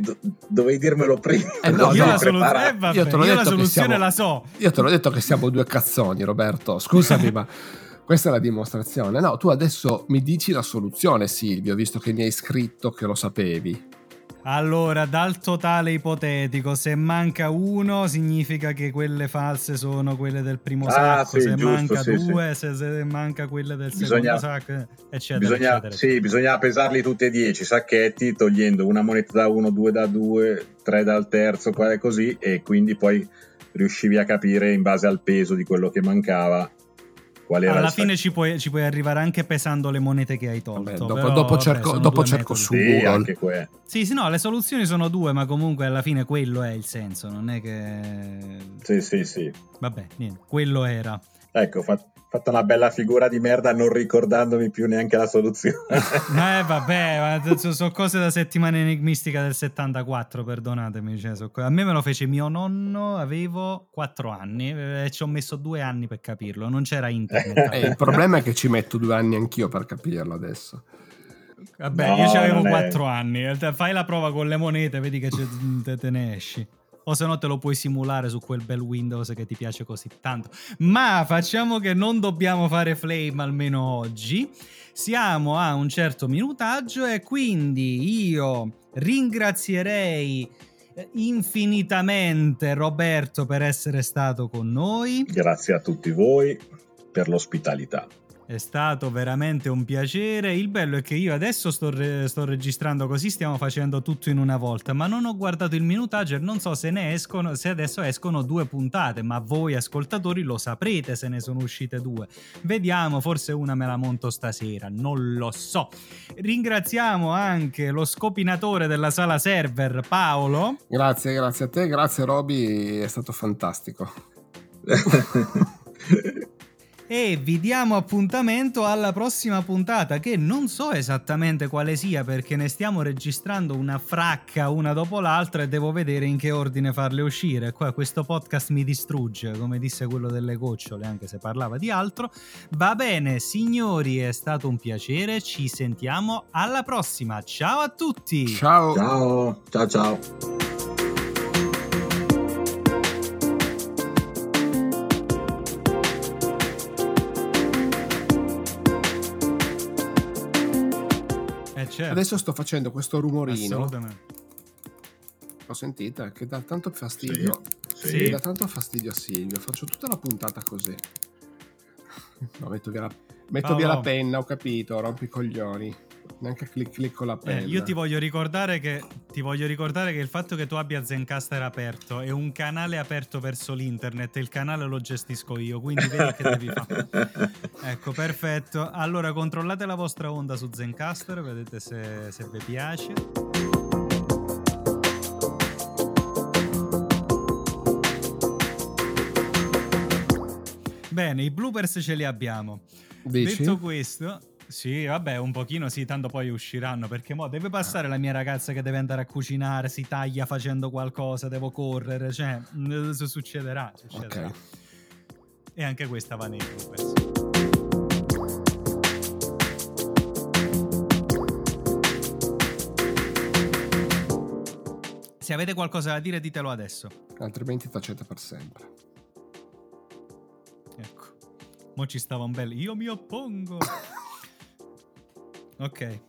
dovevi, 0.49 0.79
dirmelo 0.79 1.19
prima. 1.19 1.51
Eh 1.61 1.71
no, 1.71 1.93
io, 1.93 2.07
la, 2.07 2.17
solu- 2.17 2.43
eh, 2.43 2.75
vabbè, 2.79 2.95
io, 2.95 3.25
io 3.25 3.35
la 3.35 3.45
soluzione 3.45 3.89
siamo, 3.89 3.99
la 3.99 4.11
so. 4.11 4.45
Io 4.57 4.71
te 4.71 4.81
l'ho 4.81 4.89
detto 4.89 5.11
che 5.11 5.21
siamo 5.21 5.51
due 5.51 5.67
cazzoni, 5.67 6.23
Roberto. 6.23 6.79
Scusami, 6.79 7.29
ma 7.33 7.47
questa 8.07 8.29
è 8.29 8.33
la 8.33 8.39
dimostrazione. 8.39 9.19
No, 9.19 9.37
tu 9.37 9.49
adesso 9.49 10.05
mi 10.09 10.23
dici 10.23 10.53
la 10.53 10.63
soluzione, 10.63 11.27
Silvio, 11.27 11.75
visto 11.75 11.99
che 11.99 12.13
mi 12.13 12.23
hai 12.23 12.31
scritto 12.31 12.93
che 12.93 13.05
lo 13.05 13.17
sapevi. 13.17 13.95
Allora, 14.45 15.07
dal 15.07 15.41
totale 15.41 15.91
ipotetico, 15.91 16.77
se 16.77 16.95
manca 16.95 17.51
uno, 17.51 18.07
significa 18.07 18.71
che 18.71 18.93
quelle 18.93 19.27
false 19.27 19.77
sono 19.77 20.17
quelle 20.17 20.41
del 20.41 20.61
primo 20.61 20.87
ah, 20.87 20.91
sacco. 20.93 21.31
Sì, 21.31 21.41
se 21.41 21.55
giusto, 21.55 21.69
manca 21.69 22.03
sì, 22.03 22.15
due, 22.15 22.55
sì. 22.55 22.67
Se, 22.67 22.75
se, 22.77 23.05
manca 23.05 23.49
quelle 23.49 23.75
del 23.75 23.93
bisogna, 23.93 24.39
secondo 24.39 24.61
sacco, 24.61 24.87
eccetera. 25.11 25.39
Bisogna, 25.41 25.71
eccetera. 25.73 25.97
Sì, 25.97 26.21
bisogna 26.21 26.59
pesarli 26.59 27.03
tutti 27.03 27.25
e 27.25 27.31
dieci 27.31 27.65
sacchetti, 27.65 28.37
togliendo 28.37 28.87
una 28.87 29.03
moneta 29.03 29.33
da 29.33 29.49
uno, 29.49 29.71
due 29.71 29.91
da 29.91 30.07
due, 30.07 30.65
tre 30.85 31.03
dal 31.03 31.27
terzo, 31.27 31.73
qua 31.73 31.99
così, 31.99 32.37
e 32.39 32.63
quindi 32.63 32.95
poi 32.95 33.29
riuscivi 33.73 34.17
a 34.17 34.25
capire 34.25 34.73
in 34.73 34.83
base 34.83 35.09
al 35.09 35.23
peso 35.23 35.57
di 35.57 35.65
quello 35.65 35.91
che 35.91 36.01
mancava 36.01 36.71
alla 37.49 37.91
fine 37.91 38.17
ci 38.17 38.33
puoi, 38.33 38.59
ci 38.59 38.71
puoi, 38.71 38.83
arrivare 38.83 39.21
anche 39.21 39.45
pesando 39.45 39.91
le 39.91 39.99
monete 39.99 40.37
che 40.37 40.49
hai 40.49 40.63
tolto. 40.63 40.83
Vabbè, 40.83 40.97
dopo, 40.97 41.15
però, 41.15 41.33
dopo, 41.33 41.59
cerco, 41.59 41.91
vabbè, 41.91 42.03
dopo 42.03 42.25
cerco 42.25 42.55
su 42.55 42.75
sì, 42.75 43.01
Google. 43.01 43.69
Sì, 43.85 44.05
sì, 44.05 44.15
no, 44.15 44.29
le 44.29 44.39
soluzioni 44.39 44.85
sono 44.87 45.09
due, 45.09 45.33
ma 45.33 45.47
comunque 45.47 45.87
alla 45.87 46.03
fine 46.03 46.25
quello 46.25 46.63
è 46.63 46.73
il 46.73 46.85
senso, 46.85 47.29
non 47.29 47.51
è 47.51 47.61
che... 47.61 48.59
Sì, 48.83 49.01
sì, 49.01 49.25
sì. 49.25 49.53
Vabbè, 49.79 50.07
niente, 50.17 50.41
quello 50.49 50.85
era. 50.85 51.21
Ecco, 51.53 51.83
fatto 51.83 52.16
fatto 52.37 52.51
una 52.51 52.63
bella 52.63 52.91
figura 52.91 53.29
di 53.29 53.41
merda 53.41 53.73
non 53.73 53.93
ricordandomi 53.93 54.71
più 54.71 54.87
neanche 54.87 55.17
la 55.17 55.27
soluzione. 55.27 55.77
eh 55.97 56.63
vabbè, 56.63 57.41
ma 57.43 57.57
sono 57.57 57.91
cose 57.91 58.19
da 58.19 58.31
settimana 58.31 58.79
enigmistica 58.79 59.43
del 59.43 59.55
74, 59.55 60.45
perdonatemi. 60.45 61.19
Cioè, 61.19 61.37
so, 61.37 61.51
a 61.55 61.71
me 61.71 61.85
me 61.85 61.93
lo 61.93 62.03
fece 62.03 62.27
mio 62.27 62.49
nonno, 62.49 63.17
avevo 63.17 63.89
4 63.91 64.31
anni 64.31 64.71
eh, 64.71 65.05
e 65.05 65.11
ci 65.11 65.23
ho 65.23 65.27
messo 65.27 65.57
due 65.57 65.81
anni 65.81 66.07
per 66.07 66.21
capirlo, 66.21 66.69
non 66.69 66.83
c'era 66.83 67.09
internet. 67.09 67.73
eh, 67.73 67.81
il 67.81 67.97
problema 67.97 68.39
è 68.39 68.43
che 68.43 68.55
ci 68.55 68.69
metto 68.69 68.99
due 68.99 69.15
anni 69.15 69.37
anch'io 69.37 69.69
per 69.69 69.87
capirlo 69.87 70.35
adesso. 70.35 70.83
Vabbè, 71.79 72.09
no, 72.09 72.17
io 72.17 72.31
avevo 72.31 72.63
4 72.63 73.05
è... 73.05 73.09
anni, 73.09 73.55
fai 73.73 73.93
la 73.93 74.05
prova 74.05 74.33
con 74.33 74.47
le 74.47 74.57
monete, 74.57 75.01
vedi 75.01 75.19
che 75.19 75.31
te, 75.83 75.97
te 75.97 76.11
ne 76.11 76.37
esci 76.37 76.67
o 77.09 77.15
se 77.15 77.27
no 77.27 77.39
te 77.39 77.47
lo 77.47 77.59
puoi 77.59 77.75
simulare 77.75 78.29
su 78.29 78.39
quel 78.39 78.63
bel 78.63 78.81
Windows 78.81 79.33
che 79.35 79.47
ti 79.47 79.57
piace 79.57 79.85
così 79.85 80.09
tanto. 80.21 80.51
Ma 80.79 81.25
facciamo 81.27 81.79
che 81.79 81.95
non 81.95 82.21
dobbiamo 82.21 82.69
fare 82.69 82.95
flame 82.95 83.43
almeno 83.43 83.83
oggi. 83.83 84.51
Siamo 84.93 85.59
a 85.59 85.75
un 85.75 85.89
certo 85.89 86.27
minutaggio 86.27 87.07
e 87.07 87.23
quindi 87.23 88.29
io 88.29 88.85
Ringrazierei 88.97 90.51
infinitamente 91.13 92.73
Roberto 92.73 93.45
per 93.45 93.61
essere 93.61 94.01
stato 94.01 94.49
con 94.49 94.73
noi. 94.73 95.23
Grazie 95.29 95.75
a 95.75 95.81
tutti 95.81 96.11
voi 96.11 96.59
per 97.13 97.29
l'ospitalità. 97.29 98.07
È 98.47 98.59
stato 98.59 99.11
veramente 99.11 99.69
un 99.69 99.85
piacere. 99.85 100.55
Il 100.55 100.69
bello 100.69 100.99
è 100.99 101.03
che 101.03 101.17
io 101.17 101.35
adesso 101.35 101.73
sto, 101.73 101.91
re- 101.91 102.29
sto, 102.29 102.45
registrando 102.45 103.09
così, 103.09 103.29
stiamo 103.29 103.57
facendo 103.57 104.03
tutto 104.03 104.31
in 104.31 104.39
una 104.39 104.57
volta, 104.57 104.93
ma 104.93 105.09
non 105.09 105.25
ho 105.25 105.37
guardato 105.37 105.75
il 105.75 105.83
minutaggio 105.83 106.37
e 106.37 106.39
non 106.39 106.61
so 106.61 106.77
se 106.77 106.93
ne 106.93 107.13
escono, 107.13 107.57
se 107.57 107.71
adesso 107.71 108.03
escono 108.03 108.43
due 108.43 108.65
puntate, 108.67 109.23
ma 109.23 109.41
voi 109.41 109.75
ascoltatori 109.75 110.43
lo 110.43 110.59
saprete 110.59 111.17
se 111.17 111.27
ne 111.27 111.41
sono 111.41 111.59
uscite 111.59 112.01
due. 112.01 112.29
Vediamo, 112.61 113.21
forse 113.21 113.51
una 113.51 113.75
me 113.75 113.85
la 113.85 113.97
monto 113.97 114.31
stasera, 114.31 114.87
non 114.89 115.35
lo 115.35 115.51
so. 115.51 115.89
Ringraziamo 116.37 117.31
anche 117.31 117.91
lo 117.91 118.05
scopinatore 118.05 118.87
della 118.87 119.11
sala 119.11 119.39
server, 119.39 120.07
Paolo. 120.07 120.77
Grazie, 120.87 121.35
grazie 121.35 121.65
a 121.65 121.69
te, 121.69 121.89
grazie 121.89 122.25
Roby, 122.25 122.99
è 122.99 123.09
stato 123.09 123.33
fantastico. 123.33 124.09
e 127.07 127.39
vi 127.41 127.61
diamo 127.61 127.97
appuntamento 127.97 128.85
alla 128.85 129.13
prossima 129.13 129.63
puntata 129.63 130.19
che 130.19 130.37
non 130.37 130.69
so 130.69 130.93
esattamente 130.93 131.69
quale 131.69 131.97
sia 131.97 132.25
perché 132.25 132.57
ne 132.57 132.69
stiamo 132.69 133.03
registrando 133.03 133.77
una 133.77 133.99
fracca 133.99 134.69
una 134.69 134.93
dopo 134.93 135.21
l'altra 135.21 135.63
e 135.63 135.69
devo 135.69 135.93
vedere 135.93 136.27
in 136.27 136.37
che 136.37 136.51
ordine 136.51 136.93
farle 136.93 137.23
uscire. 137.23 137.73
Qua 137.73 137.93
questo 137.93 138.25
podcast 138.25 138.71
mi 138.71 138.85
distrugge, 138.85 139.57
come 139.57 139.79
disse 139.79 140.07
quello 140.07 140.29
delle 140.29 140.57
gocciole, 140.57 141.07
anche 141.07 141.27
se 141.27 141.39
parlava 141.39 141.79
di 141.79 141.91
altro. 141.91 142.31
Va 142.71 142.95
bene, 142.95 143.39
signori, 143.39 144.19
è 144.19 144.33
stato 144.33 144.69
un 144.69 144.77
piacere, 144.77 145.41
ci 145.41 145.69
sentiamo 145.69 146.45
alla 146.51 146.83
prossima. 146.83 147.43
Ciao 147.43 147.81
a 147.81 147.89
tutti. 147.89 148.47
Ciao. 148.49 148.95
Ciao, 148.95 149.63
ciao 149.71 149.87
ciao. 149.87 150.66
Certo. 161.97 162.13
Adesso 162.13 162.37
sto 162.37 162.53
facendo 162.53 162.91
questo 162.91 163.21
rumorino. 163.21 163.89
Lo 165.67 165.75
sentite? 165.75 166.31
Che 166.33 166.47
dà 166.47 166.61
tanto 166.61 166.91
fastidio. 166.91 167.63
Sì, 167.95 168.09
sì. 168.09 168.31
Dà 168.31 168.39
tanto 168.39 168.67
fastidio 168.67 169.11
a 169.11 169.15
Silvio. 169.15 169.59
Faccio 169.59 169.87
tutta 169.87 170.07
la 170.07 170.17
puntata 170.17 170.63
così. 170.63 170.95
No, 172.59 172.69
metto 172.69 172.91
via 172.91 173.01
la, 173.01 173.11
metto 173.49 173.73
oh, 173.73 173.77
via 173.77 173.87
la 173.87 174.01
penna, 174.01 174.39
ho 174.39 174.45
capito. 174.45 175.01
Rompi 175.01 175.25
i 175.25 175.29
coglioni 175.29 175.97
neanche 176.39 176.69
clic 176.69 176.91
clic 176.91 177.15
con 177.15 177.27
la 177.29 177.37
penna. 177.37 177.61
Eh, 177.61 177.67
io 177.67 177.83
ti 177.83 177.93
voglio, 177.93 178.19
ricordare 178.19 178.79
che, 178.79 179.03
ti 179.37 179.43
voglio 179.43 179.67
ricordare 179.67 180.15
che 180.15 180.19
il 180.19 180.29
fatto 180.29 180.57
che 180.57 180.67
tu 180.67 180.77
abbia 180.77 181.05
Zencaster 181.05 181.61
aperto 181.61 182.21
è 182.21 182.31
un 182.31 182.53
canale 182.53 182.97
aperto 182.97 183.39
verso 183.39 183.75
l'internet 183.75 184.35
il 184.37 184.49
canale 184.49 184.87
lo 184.87 184.99
gestisco 184.99 185.59
io, 185.59 185.79
quindi 185.79 186.07
vedi 186.07 186.33
che 186.33 186.43
devi 186.43 186.71
fare. 186.73 187.07
ecco, 187.85 188.13
perfetto. 188.13 188.91
Allora 188.91 189.35
controllate 189.35 189.85
la 189.85 189.95
vostra 189.95 190.33
onda 190.33 190.57
su 190.57 190.71
Zencaster, 190.73 191.43
vedete 191.43 191.81
se, 191.81 192.31
se 192.31 192.49
vi 192.51 192.61
piace. 192.65 193.13
Bene, 201.11 201.43
i 201.43 201.51
bloopers 201.51 201.99
ce 202.01 202.15
li 202.15 202.25
abbiamo. 202.25 202.85
Dici? 203.23 203.59
Detto 203.59 203.77
questo, 203.77 204.41
sì, 204.69 205.05
vabbè, 205.05 205.37
un 205.37 205.53
pochino 205.53 205.89
sì, 205.89 206.05
tanto 206.05 206.29
poi 206.29 206.49
usciranno 206.49 207.07
perché 207.07 207.35
mo 207.35 207.47
deve 207.47 207.71
passare 207.71 208.09
la 208.09 208.19
mia 208.19 208.33
ragazza 208.33 208.73
che 208.73 208.83
deve 208.83 208.99
andare 208.99 209.23
a 209.23 209.27
cucinare, 209.27 209.89
si 209.89 210.07
taglia 210.09 210.45
facendo 210.45 210.91
qualcosa, 210.91 211.49
devo 211.49 211.71
correre, 211.71 212.33
cioè 212.33 212.61
succederà, 213.13 213.93
succederà. 213.95 214.47
Okay. 214.47 214.61
E 215.75 215.85
anche 215.85 216.07
questa 216.07 216.35
va 216.37 216.49
nei 216.49 216.59
bloopers. 216.59 217.13
Se 225.39 225.53
avete 225.53 225.75
qualcosa 225.75 226.11
da 226.11 226.19
dire 226.19 226.41
ditelo 226.41 226.71
adesso. 226.71 227.09
Altrimenti 227.39 227.89
tacete 227.89 228.25
per 228.25 228.39
sempre. 228.41 228.91
Ecco. 230.97 231.37
Mo 231.95 232.07
ci 232.07 232.19
stava 232.19 232.43
un 232.43 232.51
bel 232.51 232.73
io 232.73 232.97
mi 232.97 233.07
oppongo. 233.07 233.79
Ok. 235.79 236.21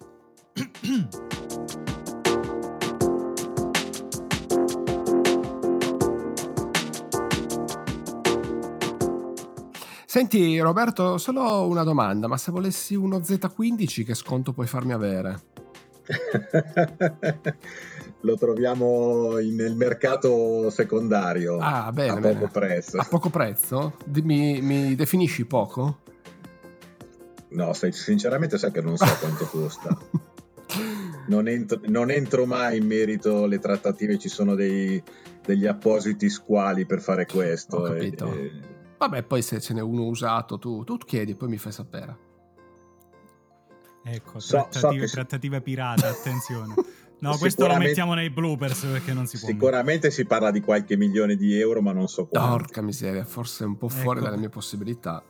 Senti 10.05 10.59
Roberto, 10.59 11.17
solo 11.17 11.67
una 11.67 11.83
domanda, 11.83 12.27
ma 12.27 12.37
se 12.37 12.51
volessi 12.51 12.95
uno 12.95 13.19
Z15 13.19 14.03
che 14.03 14.15
sconto 14.15 14.51
puoi 14.51 14.67
farmi 14.67 14.91
avere? 14.91 15.39
Lo 18.21 18.35
troviamo 18.35 19.37
in, 19.39 19.55
nel 19.55 19.75
mercato 19.75 20.69
secondario 20.71 21.57
ah, 21.59 21.91
bene, 21.91 22.29
a 22.29 22.33
poco 22.33 22.49
prezzo. 22.51 22.97
A 22.97 23.05
poco 23.07 23.29
prezzo? 23.29 23.93
Mi, 24.23 24.59
mi 24.61 24.95
definisci 24.95 25.45
poco? 25.45 25.99
No, 27.57 27.73
sinceramente 27.73 28.59
sai 28.59 28.71
che 28.71 28.81
non 28.81 28.97
so 28.97 29.05
quanto 29.19 29.45
costa. 29.45 29.97
Non 31.27 31.49
entro, 31.49 31.81
non 31.87 32.09
entro, 32.09 32.45
mai 32.45 32.77
in 32.77 32.85
merito 32.85 33.43
alle 33.43 33.59
trattative, 33.59 34.17
ci 34.17 34.29
sono 34.29 34.55
dei, 34.55 35.01
degli 35.43 35.65
appositi 35.65 36.29
squali 36.29 36.85
per 36.85 37.01
fare 37.01 37.25
questo. 37.25 37.77
Ho 37.77 37.81
capito. 37.81 38.31
E, 38.31 38.45
e... 38.45 38.51
Vabbè, 38.97 39.23
poi 39.23 39.41
se 39.41 39.59
ce 39.59 39.73
n'è 39.73 39.81
uno 39.81 40.05
usato, 40.05 40.57
tu, 40.57 40.85
tu 40.85 40.95
chiedi, 40.97 41.35
poi 41.35 41.49
mi 41.49 41.57
fai 41.57 41.73
sapere. 41.73 42.17
Ecco, 44.05 44.39
so, 44.39 44.67
trattative, 44.69 45.07
so 45.07 45.15
trattative 45.15 45.61
pirata, 45.61 46.07
attenzione. 46.09 46.73
No, 47.19 47.37
questo 47.37 47.67
lo 47.67 47.75
mettiamo 47.75 48.13
nei 48.13 48.29
bloopers 48.29 48.85
perché 48.85 49.11
non 49.11 49.25
si 49.25 49.37
può. 49.37 49.49
Sicuramente 49.49 50.07
mettere. 50.07 50.11
si 50.11 50.25
parla 50.25 50.51
di 50.51 50.61
qualche 50.61 50.95
milione 50.95 51.35
di 51.35 51.59
euro, 51.59 51.81
ma 51.81 51.91
non 51.91 52.07
so 52.07 52.27
quanto. 52.27 52.49
Porca 52.49 52.81
miseria, 52.81 53.25
forse 53.25 53.65
è 53.65 53.67
un 53.67 53.77
po' 53.77 53.89
fuori 53.89 54.19
ecco. 54.19 54.29
dalle 54.29 54.39
mie 54.39 54.49
possibilità. 54.49 55.21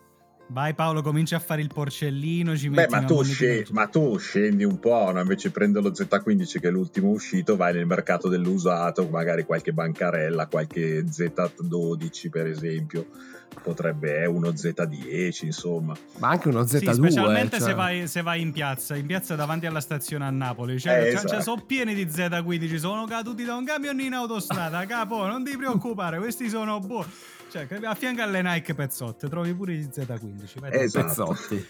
Vai 0.50 0.74
Paolo, 0.74 1.02
comincia 1.02 1.36
a 1.36 1.40
fare 1.40 1.62
il 1.62 1.68
porcellino. 1.74 2.56
Ci 2.56 2.70
Beh, 2.70 2.88
ma 2.90 3.04
tu, 3.04 3.22
scendi, 3.24 3.72
ma 3.74 3.88
tu, 3.88 4.18
scendi 4.18 4.64
un 4.64 4.80
po', 4.80 5.12
no? 5.12 5.20
invece 5.20 5.52
prendo 5.52 5.82
lo 5.82 5.90
Z15 5.90 6.60
che 6.60 6.68
è 6.70 6.72
l'ultimo 6.72 7.10
uscito, 7.10 7.58
vai 7.58 7.74
nel 7.74 7.86
mercato 7.86 8.30
dell'usato, 8.30 9.08
magari 9.10 9.44
qualche 9.44 9.74
bancarella, 9.74 10.48
qualche 10.48 11.04
Z12 11.04 12.30
per 12.30 12.48
esempio, 12.48 13.08
potrebbe 13.62 14.12
essere 14.12 14.26
uno 14.28 14.50
Z10 14.50 15.46
insomma. 15.46 15.94
Ma 16.20 16.30
anche 16.30 16.48
uno 16.48 16.62
Z2. 16.62 16.78
Sì, 16.78 16.94
specialmente 16.94 17.58
cioè... 17.58 17.68
se, 17.68 17.74
vai, 17.74 18.08
se, 18.08 18.22
vai, 18.22 18.42
in 18.42 18.52
piazza, 18.54 18.96
in 18.96 19.06
piazza 19.06 19.36
davanti 19.36 19.66
alla 19.66 19.82
stazione 19.82 20.26
a 20.26 20.30
Napoli, 20.30 20.80
cioè, 20.80 20.94
eh, 20.94 21.08
esatto. 21.10 21.28
cioè 21.28 21.42
sono 21.42 21.62
pieni 21.66 21.94
di 21.94 22.06
Z15, 22.06 22.76
sono 22.78 23.06
caduti 23.06 23.44
da 23.44 23.56
un 23.56 23.66
camion 23.66 24.00
in 24.00 24.14
autostrada, 24.14 24.86
capo, 24.86 25.26
non 25.26 25.44
ti 25.44 25.58
preoccupare, 25.58 26.20
questi 26.20 26.48
sono 26.48 26.80
buoni. 26.80 27.10
Cioè, 27.50 27.66
a 27.84 27.96
fianco 27.96 28.22
alle 28.22 28.42
Nike 28.42 28.74
Pezzotte 28.74 29.30
trovi 29.30 29.54
pure 29.54 29.74
i 29.74 29.84
Z15. 29.84 30.74
Esatto. 30.74 31.06
Pezzotti. 31.06 31.68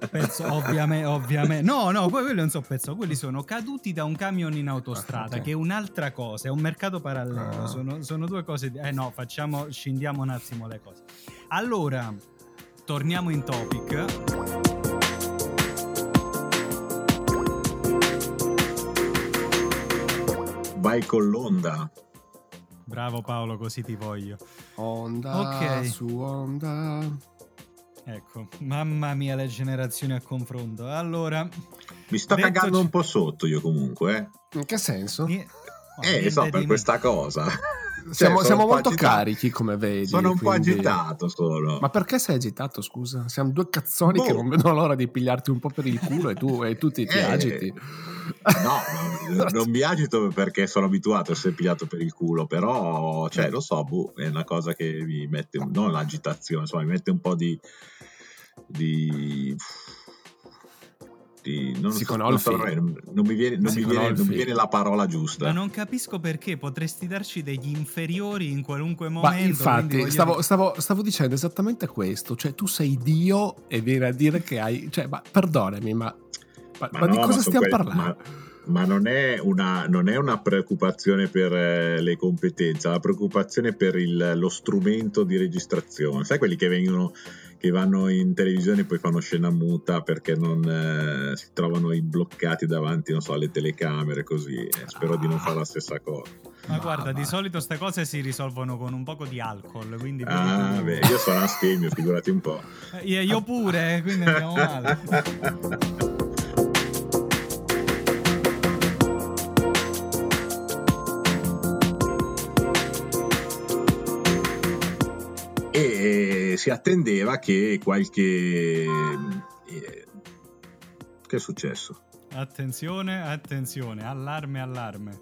Pezzo, 0.10 0.52
ovviamente, 0.52 1.06
ovviamente. 1.06 1.62
No, 1.62 1.90
no, 1.90 2.08
quelli 2.08 2.34
non 2.34 2.48
sono 2.48 2.64
pezzotti, 2.66 2.96
quelli 2.96 3.14
sono 3.14 3.42
caduti 3.42 3.92
da 3.92 4.04
un 4.04 4.16
camion 4.16 4.54
in 4.54 4.68
autostrada, 4.68 5.36
okay. 5.36 5.42
che 5.42 5.50
è 5.50 5.54
un'altra 5.54 6.10
cosa, 6.12 6.48
è 6.48 6.50
un 6.50 6.60
mercato 6.60 7.00
parallelo. 7.00 7.64
Ah. 7.64 7.66
Sono, 7.66 8.02
sono, 8.02 8.26
due 8.26 8.44
cose. 8.44 8.70
Di... 8.70 8.78
Eh 8.78 8.92
no, 8.92 9.10
facciamo, 9.10 9.70
scendiamo 9.70 10.22
un 10.22 10.30
attimo 10.30 10.66
le 10.66 10.80
cose. 10.82 11.02
Allora, 11.48 12.12
torniamo 12.84 13.30
in 13.30 13.42
topic. 13.44 14.04
Vai 20.78 21.04
con 21.04 21.28
l'onda. 21.28 21.90
Bravo 22.84 23.22
Paolo, 23.22 23.56
così 23.56 23.82
ti 23.82 23.96
voglio. 23.96 24.36
Onda 24.74 25.40
okay. 25.40 25.86
su 25.86 26.06
onda. 26.06 27.00
Ecco, 28.06 28.48
mamma 28.60 29.14
mia 29.14 29.34
le 29.34 29.46
generazioni 29.46 30.12
a 30.12 30.20
confronto. 30.20 30.86
Allora... 30.86 31.48
Mi 32.08 32.18
sto 32.18 32.34
cagando 32.34 32.78
c- 32.78 32.80
un 32.82 32.90
po' 32.90 33.02
sotto 33.02 33.46
io 33.46 33.62
comunque. 33.62 34.16
Eh. 34.16 34.58
In 34.58 34.64
che 34.66 34.76
senso? 34.76 35.26
Eh, 35.26 35.46
eh 36.02 36.30
so, 36.30 36.46
per 36.50 36.66
questa 36.66 36.98
cosa. 36.98 37.46
Siamo, 38.10 38.36
cioè, 38.38 38.44
siamo 38.44 38.66
molto 38.66 38.90
agitato. 38.90 39.14
carichi, 39.14 39.48
come 39.48 39.78
vedi. 39.78 40.06
Sono 40.06 40.32
un 40.32 40.38
quindi... 40.38 40.72
po' 40.72 40.72
agitato 40.72 41.28
solo. 41.28 41.78
Ma 41.80 41.88
perché 41.88 42.18
sei 42.18 42.36
agitato, 42.36 42.82
scusa? 42.82 43.26
Siamo 43.28 43.50
due 43.52 43.70
cazzoni 43.70 44.18
boh. 44.18 44.24
che 44.24 44.32
non 44.34 44.48
vedono 44.50 44.74
l'ora 44.74 44.94
di 44.94 45.08
pigliarti 45.08 45.50
un 45.50 45.58
po' 45.58 45.70
per 45.70 45.86
il 45.86 45.98
culo 45.98 46.28
e 46.28 46.34
tu, 46.34 46.62
e 46.62 46.76
tu 46.76 46.90
ti, 46.90 47.06
ti 47.06 47.16
eh, 47.16 47.22
agiti. 47.22 47.72
No, 48.62 49.48
non, 49.50 49.70
mi 49.70 49.82
agito 49.82 50.28
perché 50.28 50.66
sono 50.66 50.86
abituato 50.86 51.30
a 51.30 51.34
essere 51.34 51.54
pigliato 51.54 51.86
per 51.86 52.00
il 52.00 52.12
culo, 52.12 52.46
però, 52.46 53.28
cioè, 53.28 53.50
lo 53.50 53.60
so, 53.60 53.82
boh, 53.84 54.12
è 54.16 54.26
una 54.26 54.44
cosa 54.44 54.74
che 54.74 55.02
mi 55.04 55.26
mette, 55.26 55.58
non 55.58 55.92
l'agitazione, 55.92 56.62
insomma, 56.62 56.82
mi 56.82 56.90
mette 56.90 57.10
un 57.10 57.20
po' 57.20 57.34
di... 57.34 57.58
di 58.66 59.56
Ti, 61.42 61.78
non, 61.78 61.92
so, 61.92 62.16
non, 62.16 62.38
saprei, 62.38 62.74
non, 62.74 62.96
non, 63.12 63.26
mi 63.26 63.34
viene, 63.34 63.56
non, 63.56 63.74
mi 63.74 63.84
viene, 63.84 64.12
non, 64.12 64.26
mi 64.26 64.34
viene, 64.34 64.54
la 64.54 64.66
parola 64.66 65.06
giusta. 65.06 65.44
Ma 65.44 65.52
non 65.52 65.68
capisco 65.68 66.18
perché 66.18 66.56
potresti 66.56 67.06
darci 67.06 67.42
degli 67.42 67.68
inferiori 67.68 68.50
in 68.50 68.62
qualunque 68.62 69.10
momento. 69.10 69.36
Ma 69.36 69.44
infatti, 69.44 70.10
stavo, 70.10 70.40
stavo, 70.40 70.74
stavo, 70.78 71.02
dicendo 71.02 71.34
esattamente 71.34 71.86
questo. 71.86 72.34
Cioè, 72.34 72.54
tu 72.54 72.66
sei 72.66 72.96
Dio 72.96 73.68
e 73.68 73.82
vieni 73.82 74.06
a 74.06 74.12
dire 74.12 74.42
che 74.42 74.58
hai. 74.58 74.88
Cioè, 74.90 75.06
ma 75.06 75.22
perdonami, 75.30 75.92
ma, 75.92 76.16
ma, 76.78 76.88
ma, 76.92 76.98
ma 77.00 77.06
di 77.06 77.16
cosa 77.16 77.40
stiamo 77.40 77.58
quelli, 77.58 77.70
parlando? 77.70 78.16
ma 78.66 78.84
non 78.84 79.06
è, 79.06 79.38
una, 79.40 79.86
non 79.86 80.08
è 80.08 80.16
una 80.16 80.38
preoccupazione 80.38 81.28
per 81.28 81.52
eh, 81.52 82.00
le 82.00 82.16
competenze, 82.16 82.86
è 82.86 82.90
una 82.90 83.00
preoccupazione 83.00 83.74
per 83.74 83.96
il, 83.96 84.32
lo 84.36 84.48
strumento 84.48 85.24
di 85.24 85.36
registrazione. 85.36 86.24
Sai 86.24 86.38
quelli 86.38 86.56
che 86.56 86.68
vengono 86.68 87.12
che 87.64 87.70
vanno 87.70 88.08
in 88.10 88.34
televisione 88.34 88.82
e 88.82 88.84
poi 88.84 88.98
fanno 88.98 89.20
scena 89.20 89.48
muta 89.48 90.02
perché 90.02 90.34
non 90.34 90.62
eh, 90.68 91.34
si 91.34 91.46
trovano 91.54 91.88
bloccati 92.02 92.66
davanti 92.66 93.18
so, 93.22 93.32
alle 93.32 93.50
telecamere 93.50 94.22
così 94.22 94.66
eh, 94.66 94.70
spero 94.84 95.14
ah. 95.14 95.16
di 95.16 95.26
non 95.26 95.38
fare 95.38 95.56
la 95.56 95.64
stessa 95.64 95.98
cosa 95.98 96.30
ma, 96.66 96.74
ma 96.74 96.78
guarda 96.78 97.04
ma... 97.04 97.12
di 97.12 97.24
solito 97.24 97.52
queste 97.52 97.78
cose 97.78 98.04
si 98.04 98.20
risolvono 98.20 98.76
con 98.76 98.92
un 98.92 99.02
poco 99.02 99.24
di 99.24 99.40
alcol 99.40 99.96
quindi 99.98 100.24
ah 100.26 100.82
beh 100.84 100.98
io 101.08 101.16
sono 101.16 101.38
astemio 101.38 101.88
figurati 101.88 102.28
un 102.28 102.42
po' 102.42 102.60
eh, 103.00 103.22
io 103.22 103.40
pure 103.40 104.02
quindi 104.04 104.26
andiamo 104.26 104.52
male 104.52 106.14
si 116.56 116.70
attendeva 116.70 117.38
che 117.38 117.80
qualche... 117.82 118.84
Eh, 119.66 120.06
che 121.26 121.36
è 121.36 121.38
successo? 121.38 122.02
Attenzione, 122.34 123.22
attenzione, 123.22 124.06
allarme, 124.06 124.60
allarme. 124.60 125.20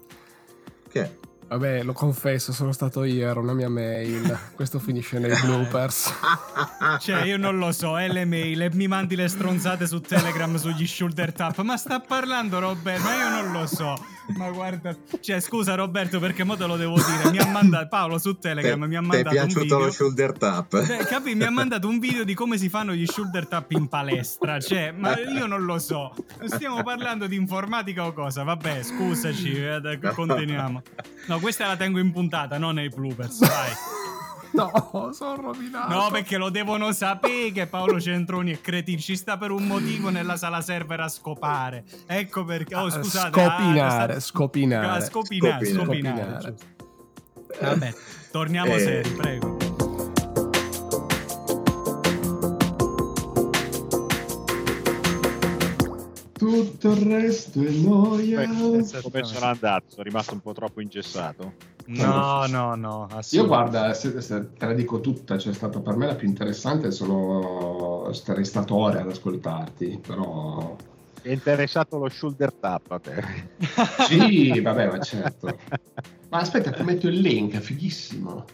Che? 0.89 1.19
Vabbè, 1.47 1.83
lo 1.83 1.93
confesso, 1.93 2.51
sono 2.51 2.71
stato 2.71 3.03
io, 3.03 3.27
era 3.27 3.39
una 3.39 3.53
mia 3.53 3.69
mail. 3.69 4.37
Questo 4.55 4.79
finisce 4.79 5.19
nei 5.19 5.39
bloopers. 5.39 6.11
cioè, 6.99 7.25
io 7.25 7.37
non 7.37 7.57
lo 7.57 7.71
so, 7.71 7.99
è 7.99 8.07
le 8.07 8.25
mail 8.25 8.63
e 8.63 8.69
mi 8.73 8.87
mandi 8.87 9.15
le 9.15 9.27
stronzate 9.27 9.85
su 9.85 10.01
Telegram 10.01 10.55
sugli 10.55 10.87
shoulder 10.87 11.31
tap. 11.33 11.59
Ma 11.59 11.77
sta 11.77 11.99
parlando 11.99 12.59
Roberto, 12.59 13.03
ma 13.03 13.15
io 13.15 13.29
non 13.29 13.51
lo 13.51 13.67
so. 13.67 13.95
Ma 14.37 14.49
guarda, 14.49 14.95
cioè, 15.19 15.39
scusa 15.39 15.75
Roberto, 15.75 16.19
perché 16.19 16.43
mo 16.43 16.55
te 16.55 16.65
lo 16.65 16.77
devo 16.77 16.95
dire. 16.95 17.31
Mi 17.31 17.39
ha 17.39 17.47
mandato 17.47 17.87
Paolo 17.89 18.17
su 18.17 18.37
Telegram, 18.37 18.79
te, 18.79 18.87
mi 18.87 18.95
ha 18.95 19.01
mandato 19.01 19.35
un 19.35 19.47
video. 19.47 19.49
Ti 19.49 19.55
è 19.55 19.59
piaciuto 19.59 19.79
lo 19.79 19.91
shoulder 19.91 20.37
tap? 20.37 20.73
Eh, 20.73 21.05
capi? 21.05 21.35
Mi 21.35 21.43
ha 21.43 21.49
mandato 21.49 21.87
un 21.87 21.99
video 21.99 22.23
di 22.23 22.33
come 22.33 22.57
si 22.57 22.69
fanno 22.69 22.93
gli 22.93 23.05
shoulder 23.05 23.47
tap 23.47 23.71
in 23.71 23.87
palestra. 23.87 24.59
Cioè, 24.59 24.91
ma 24.91 25.17
io 25.19 25.45
non 25.45 25.65
lo 25.65 25.77
so. 25.79 26.13
Stiamo 26.45 26.83
parlando 26.83 27.27
di 27.27 27.35
informatica 27.35 28.05
o 28.05 28.13
cosa? 28.13 28.43
Vabbè, 28.43 28.81
scusaci, 28.83 29.53
eh, 29.53 29.99
continuiamo. 30.13 30.81
No, 31.27 31.39
questa 31.39 31.67
la 31.67 31.75
tengo 31.75 31.99
in 31.99 32.11
puntata, 32.11 32.57
non 32.57 32.75
nei 32.75 32.89
bloopers, 32.89 33.39
vai. 33.39 33.71
No, 34.53 35.11
sono 35.13 35.35
rovinato. 35.35 35.93
No, 35.93 36.09
perché 36.11 36.37
lo 36.37 36.49
devono 36.49 36.91
sapere 36.91 37.51
che 37.51 37.67
Paolo 37.67 37.99
Centroni 37.99 38.51
è 38.51 38.61
cretino. 38.61 38.99
Ci 38.99 39.15
sta 39.15 39.37
per 39.37 39.51
un 39.51 39.65
motivo 39.65 40.09
nella 40.09 40.37
sala 40.37 40.61
server 40.61 40.99
a 40.99 41.07
scopare. 41.07 41.83
Ecco 42.05 42.45
perché. 42.45 42.75
Oh, 42.75 42.89
scusate. 42.89 43.41
Scopinare, 43.41 44.13
ah, 44.15 44.19
scopinare. 44.19 44.87
Ah, 44.87 45.01
scopinare, 45.01 45.65
scopinare. 45.65 46.41
scopinare. 46.45 46.55
Vabbè, 47.59 47.93
torniamo 48.31 48.73
eh. 48.73 48.79
seri, 48.79 49.09
prego. 49.09 49.57
tutto 56.43 56.91
il 56.91 57.05
resto 57.05 57.61
è 57.61 57.69
noia. 57.69 58.45
Come 58.45 59.23
sono 59.23 59.45
andato? 59.45 59.85
Sono 59.87 60.03
rimasto 60.03 60.33
un 60.33 60.41
po' 60.41 60.51
troppo 60.51 60.81
ingessato. 60.81 61.72
No, 61.85 62.45
no, 62.47 62.75
no. 62.75 63.07
Io 63.31 63.45
guarda, 63.45 63.93
se, 63.93 64.21
se 64.21 64.53
te 64.53 64.65
la 64.65 64.73
dico 64.73 65.01
tutta, 65.01 65.37
cioè 65.37 65.51
è 65.51 65.55
stata 65.55 65.79
per 65.79 65.95
me 65.95 66.05
la 66.05 66.15
più 66.15 66.27
interessante, 66.27 66.91
sono 66.91 68.09
starei 68.13 68.45
stato 68.45 68.75
ore 68.75 69.01
ad 69.01 69.09
ascoltarti, 69.09 69.99
però... 70.05 70.75
È 71.21 71.31
interessato 71.31 71.97
lo 71.97 72.09
shoulder 72.09 72.53
tap 72.53 72.91
a 72.91 72.99
te? 72.99 73.23
sì, 74.07 74.59
vabbè, 74.59 74.87
ma 74.87 74.99
certo. 74.99 75.57
Ma 76.29 76.39
aspetta, 76.39 76.71
ti 76.71 76.83
metto 76.83 77.07
il 77.07 77.19
link, 77.19 77.55
è 77.55 77.59
fighissimo. 77.59 78.45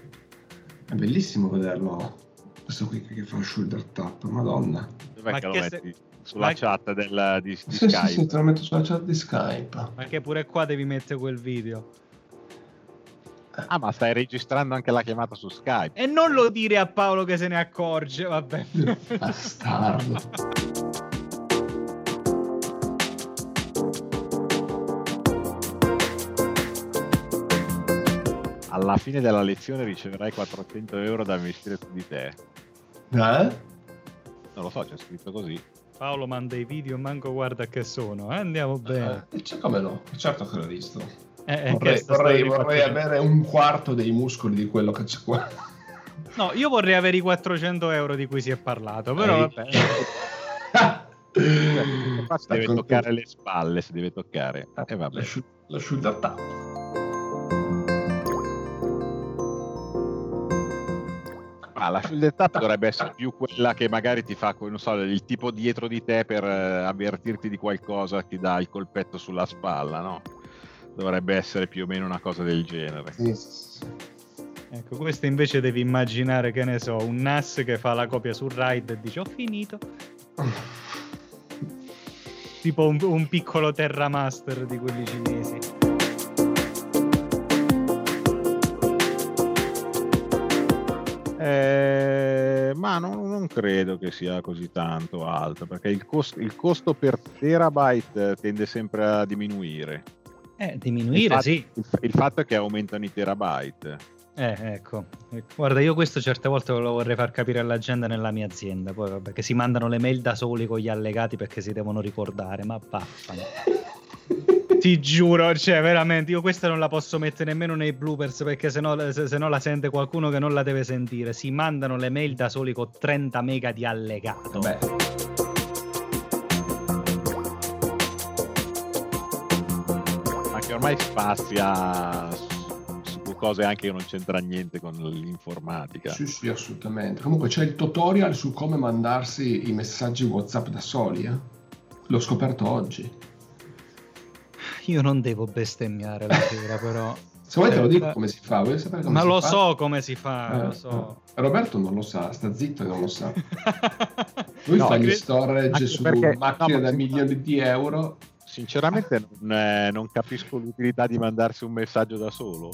È 0.88 0.94
bellissimo 0.94 1.50
vederlo. 1.50 2.28
Questo 2.63 2.88
qui 2.88 3.02
che 3.02 3.24
fa 3.24 3.38
il 3.38 3.46
shoulder 3.46 3.84
tap, 3.86 4.24
madonna. 4.26 4.88
Dov'è 5.15 5.32
ma 5.32 5.39
che 5.39 5.48
lo 5.48 5.54
metti? 5.54 5.70
Se 5.70 5.96
sulla 6.30 6.48
Ma... 6.48 6.54
chat 6.54 6.94
del, 6.94 7.39
di, 7.42 7.50
di 7.50 7.76
sì, 7.76 7.89
Skype. 7.89 8.08
Sì, 8.08 8.13
sì, 8.13 8.26
te 8.28 8.38
lo 8.38 8.44
metto 8.44 8.62
sulla 8.62 8.82
chat 8.82 9.02
di 9.02 9.15
Skype. 9.15 9.92
Perché 9.96 10.22
pure 10.22 10.46
qua 10.46 10.65
devi 10.65 10.86
mettere 10.86 11.20
quel 11.20 11.39
video. 11.39 11.89
Ah, 13.67 13.78
ma 13.78 13.91
stai 13.91 14.13
registrando 14.13 14.76
anche 14.76 14.91
la 14.91 15.02
chiamata 15.02 15.36
su 15.36 15.50
Skype. 15.50 16.00
E 16.00 16.06
non 16.06 16.32
lo 16.32 16.50
dire 16.50 16.78
a 16.78 16.86
Paolo 16.86 17.24
che 17.24 17.38
se 17.38 17.48
ne 17.48 17.58
accorge, 17.58 18.24
vabbè. 18.24 18.65
Bastardo. 19.17 20.17
Alla 28.69 28.98
fine 28.98 29.19
della 29.19 29.41
lezione 29.41 29.84
riceverai 29.84 30.32
400 30.32 30.98
euro 31.00 31.24
da 31.24 31.36
investire 31.36 31.78
su 31.78 31.88
di 31.91 32.08
te. 32.08 32.28
Eh? 32.28 33.58
Non 34.54 34.63
lo 34.63 34.69
so, 34.69 34.82
c'è 34.82 34.98
scritto 34.98 35.32
così. 35.32 35.62
Paolo 35.98 36.28
manda 36.28 36.56
i 36.56 36.63
video, 36.63 36.98
manco 36.98 37.34
guarda 37.34 37.65
che 37.65 37.84
sono. 37.84 38.32
Eh? 38.32 38.38
Andiamo 38.38 38.78
bene. 38.80 39.28
Eh, 39.32 39.41
c'è 39.41 39.58
come 39.58 39.80
no, 39.80 40.04
certo 40.15 40.45
che 40.45 40.56
l'ho 40.58 40.65
visto. 40.65 41.29
Eh, 41.50 41.72
vorrei, 41.72 42.04
vorrei, 42.04 42.44
vorrei 42.44 42.82
avere 42.82 43.18
un 43.18 43.44
quarto 43.44 43.96
dei 43.96 44.12
muscoli 44.12 44.54
di 44.54 44.68
quello 44.68 44.92
che 44.92 45.04
c'è 45.04 45.18
qua. 45.26 45.48
No, 46.36 46.52
io 46.54 46.70
vorrei 46.70 46.94
avere 46.94 47.18
i 47.18 47.22
400 47.22 47.90
euro 47.90 48.14
di 48.14 48.28
cui 48.28 48.40
si 48.40 48.52
è 48.52 48.56
parlato, 48.56 49.16
però 49.16 49.36
Ehi. 49.36 49.50
vabbè. 49.56 49.70
si 52.38 52.48
deve 52.50 52.66
toccare 52.66 53.12
le 53.12 53.26
spalle, 53.26 53.82
si 53.82 53.94
deve 53.94 54.12
toccare. 54.12 54.68
E 54.76 54.84
eh, 54.86 54.96
vabbè. 54.96 55.24
La 55.70 55.80
shoulder 55.80 56.14
tap. 56.18 56.40
Ah, 61.74 61.90
la 61.90 62.02
shoulder 62.04 62.34
tap 62.36 62.60
dovrebbe 62.60 62.90
essere 62.90 63.12
più 63.16 63.34
quella 63.36 63.74
che 63.74 63.90
magari 63.90 64.24
ti 64.24 64.36
fa, 64.36 64.56
non 64.60 64.78
so, 64.78 64.94
il 64.94 65.26
tipo 65.26 65.50
dietro 65.50 65.88
di 65.88 66.04
te 66.04 66.26
per 66.26 66.44
eh, 66.44 66.84
avvertirti 66.86 67.50
di 67.50 67.58
qualcosa, 67.58 68.22
ti 68.22 68.38
dà 68.38 68.60
il 68.60 68.70
colpetto 68.70 69.18
sulla 69.18 69.48
spalla, 69.48 70.00
no? 70.00 70.22
Dovrebbe 71.00 71.34
essere 71.34 71.68
più 71.68 71.86
o 71.86 71.88
meno 71.88 72.04
una 72.04 72.20
cosa 72.20 72.44
del 72.44 72.66
genere. 72.66 73.14
Sì. 73.14 73.34
Ecco, 74.70 74.98
questo 74.98 75.28
invece 75.28 75.62
devi 75.62 75.80
immaginare, 75.80 76.52
che 76.52 76.66
ne 76.66 76.78
so, 76.78 76.98
un 76.98 77.16
NAS 77.16 77.62
che 77.66 77.78
fa 77.78 77.94
la 77.94 78.06
copia 78.06 78.34
sul 78.34 78.52
ride 78.52 78.96
e 78.96 79.00
dice 79.00 79.22
ho 79.22 79.24
finito. 79.24 79.80
tipo 82.62 82.86
un, 82.86 82.98
un 83.02 83.30
piccolo 83.30 83.72
Terra 83.72 84.10
Master 84.10 84.66
di 84.66 84.78
quelli 84.78 85.06
cinesi. 85.06 85.58
Eh, 91.40 92.74
ma 92.76 93.00
non, 93.00 93.30
non, 93.30 93.48
credo 93.48 93.98
che 93.98 94.12
sia 94.12 94.42
così 94.42 94.70
tanto 94.70 95.26
alto 95.26 95.66
perché 95.66 95.88
il, 95.88 96.06
cost, 96.06 96.36
il, 96.36 96.58
costo 96.58 96.94
per 96.94 97.18
terabyte 97.18 98.36
tende 98.36 98.66
sempre 98.66 99.06
a 99.06 99.24
diminuire. 99.24 100.18
Eh, 100.62 100.78
diminuire, 100.78 101.22
il 101.22 101.30
fatto, 101.30 101.41
sì. 101.41 101.65
Il, 101.74 101.86
il, 102.02 102.12
fatto 102.12 102.41
è 102.41 102.45
che 102.45 102.56
aumentano 102.56 103.06
i 103.06 103.13
terabyte. 103.13 103.98
Eh, 104.36 104.58
ecco. 104.74 105.06
Guarda, 105.56 105.80
io 105.80 105.93
questo 105.93 106.19
certe 106.19 106.50
volte 106.50 106.74
lo 106.74 106.91
vorrei 106.91 107.15
far 107.15 107.32
capire 107.32 107.60
alla 107.60 107.78
gente 107.78 108.08
nella 108.08 108.32
mia 108.32 108.45
azienda. 108.45 108.91
Poi, 108.91 109.10
vabbè, 109.10 109.32
che 109.32 109.41
si 109.41 109.54
mandano 109.54 109.88
le 109.88 110.00
mail 110.00 110.19
da 110.19 110.36
soli 110.36 110.65
con 110.65 110.80
gli 110.80 110.89
allegati 110.89 111.38
perché 111.38 111.62
si 111.62 111.72
devono 111.72 112.01
ricordare, 112.01 112.66
ma 112.66 112.78
vaffano. 112.89 113.41
Ti 114.80 114.99
giuro, 114.99 115.55
cioè, 115.55 115.82
veramente, 115.82 116.32
io 116.32 116.41
questa 116.41 116.68
non 116.68 116.80
la 116.80 116.89
posso 116.89 117.20
mettere 117.20 117.51
nemmeno 117.51 117.76
nei 117.76 117.93
bloopers 117.93 118.43
perché 118.43 118.70
sennò, 118.70 119.12
se, 119.12 119.28
se 119.28 119.38
no 119.38 119.47
la 119.47 119.60
sente 119.62 119.89
qualcuno 119.89 120.30
che 120.30 120.39
non 120.39 120.53
la 120.53 120.64
deve 120.64 120.84
sentire. 120.84 121.32
Si 121.32 121.51
mandano 121.51 121.95
le 121.95 122.10
mail 122.10 122.36
da 122.36 122.49
soli 122.49 122.74
con 122.74 122.89
30 122.99 123.41
mega 123.41 123.72
di 123.72 123.86
allegato. 123.86 124.60
Beh. 124.60 125.18
ormai 130.80 130.97
spazia 130.97 132.32
su, 132.32 133.19
su 133.25 133.36
cose 133.36 133.63
anche 133.63 133.88
che 133.88 133.91
non 133.91 134.03
c'entra 134.05 134.39
niente 134.39 134.80
con 134.80 134.93
l'informatica. 134.93 136.13
Sì, 136.13 136.25
sì, 136.25 136.47
assolutamente. 136.47 137.21
Comunque 137.21 137.49
c'è 137.49 137.63
il 137.63 137.75
tutorial 137.75 138.34
su 138.34 138.53
come 138.53 138.77
mandarsi 138.77 139.67
i 139.67 139.73
messaggi 139.73 140.23
WhatsApp 140.23 140.67
da 140.69 140.80
soli, 140.80 141.23
eh? 141.25 141.38
L'ho 142.07 142.19
scoperto 142.19 142.67
oggi. 142.67 143.11
Io 144.86 145.01
non 145.01 145.19
devo 145.19 145.45
bestemmiare 145.45 146.27
la 146.27 146.39
sera, 146.39 146.77
però. 146.77 147.13
Se 147.45 147.59
vuoi 147.59 147.71
te 147.71 147.80
lo 147.80 147.86
eh, 147.86 147.89
dico 147.89 148.11
come 148.13 148.27
si 148.27 148.39
fa, 148.41 148.61
vuoi 148.61 148.80
sapere 148.80 149.01
come 149.01 149.13
Ma 149.13 149.21
si 149.21 149.27
lo 149.27 149.41
fa? 149.41 149.47
so 149.47 149.75
come 149.75 150.01
si 150.01 150.15
fa, 150.15 150.53
eh, 150.53 150.65
lo 150.65 150.71
so. 150.71 151.21
Eh, 151.34 151.41
Roberto 151.41 151.77
non 151.77 151.93
lo 151.93 152.03
sa, 152.03 152.32
sta 152.32 152.53
zitto 152.53 152.84
e 152.84 152.86
non 152.86 153.01
lo 153.01 153.07
sa. 153.07 153.34
Lui 154.65 154.77
no, 154.77 154.86
fa 154.86 154.97
gli 154.97 155.11
storage 155.11 155.88
su 155.88 156.03
perché, 156.03 156.36
macchine 156.38 156.77
no, 156.77 156.82
da 156.84 156.91
milioni 156.91 157.34
fa. 157.34 157.41
di 157.41 157.57
euro 157.57 158.17
Sinceramente 158.50 159.28
non, 159.41 159.52
eh, 159.52 159.91
non 159.91 160.12
capisco 160.12 160.58
l'utilità 160.58 161.06
di 161.06 161.20
mandarsi 161.20 161.66
un 161.66 161.72
messaggio 161.72 162.18
da 162.18 162.32
solo. 162.32 162.72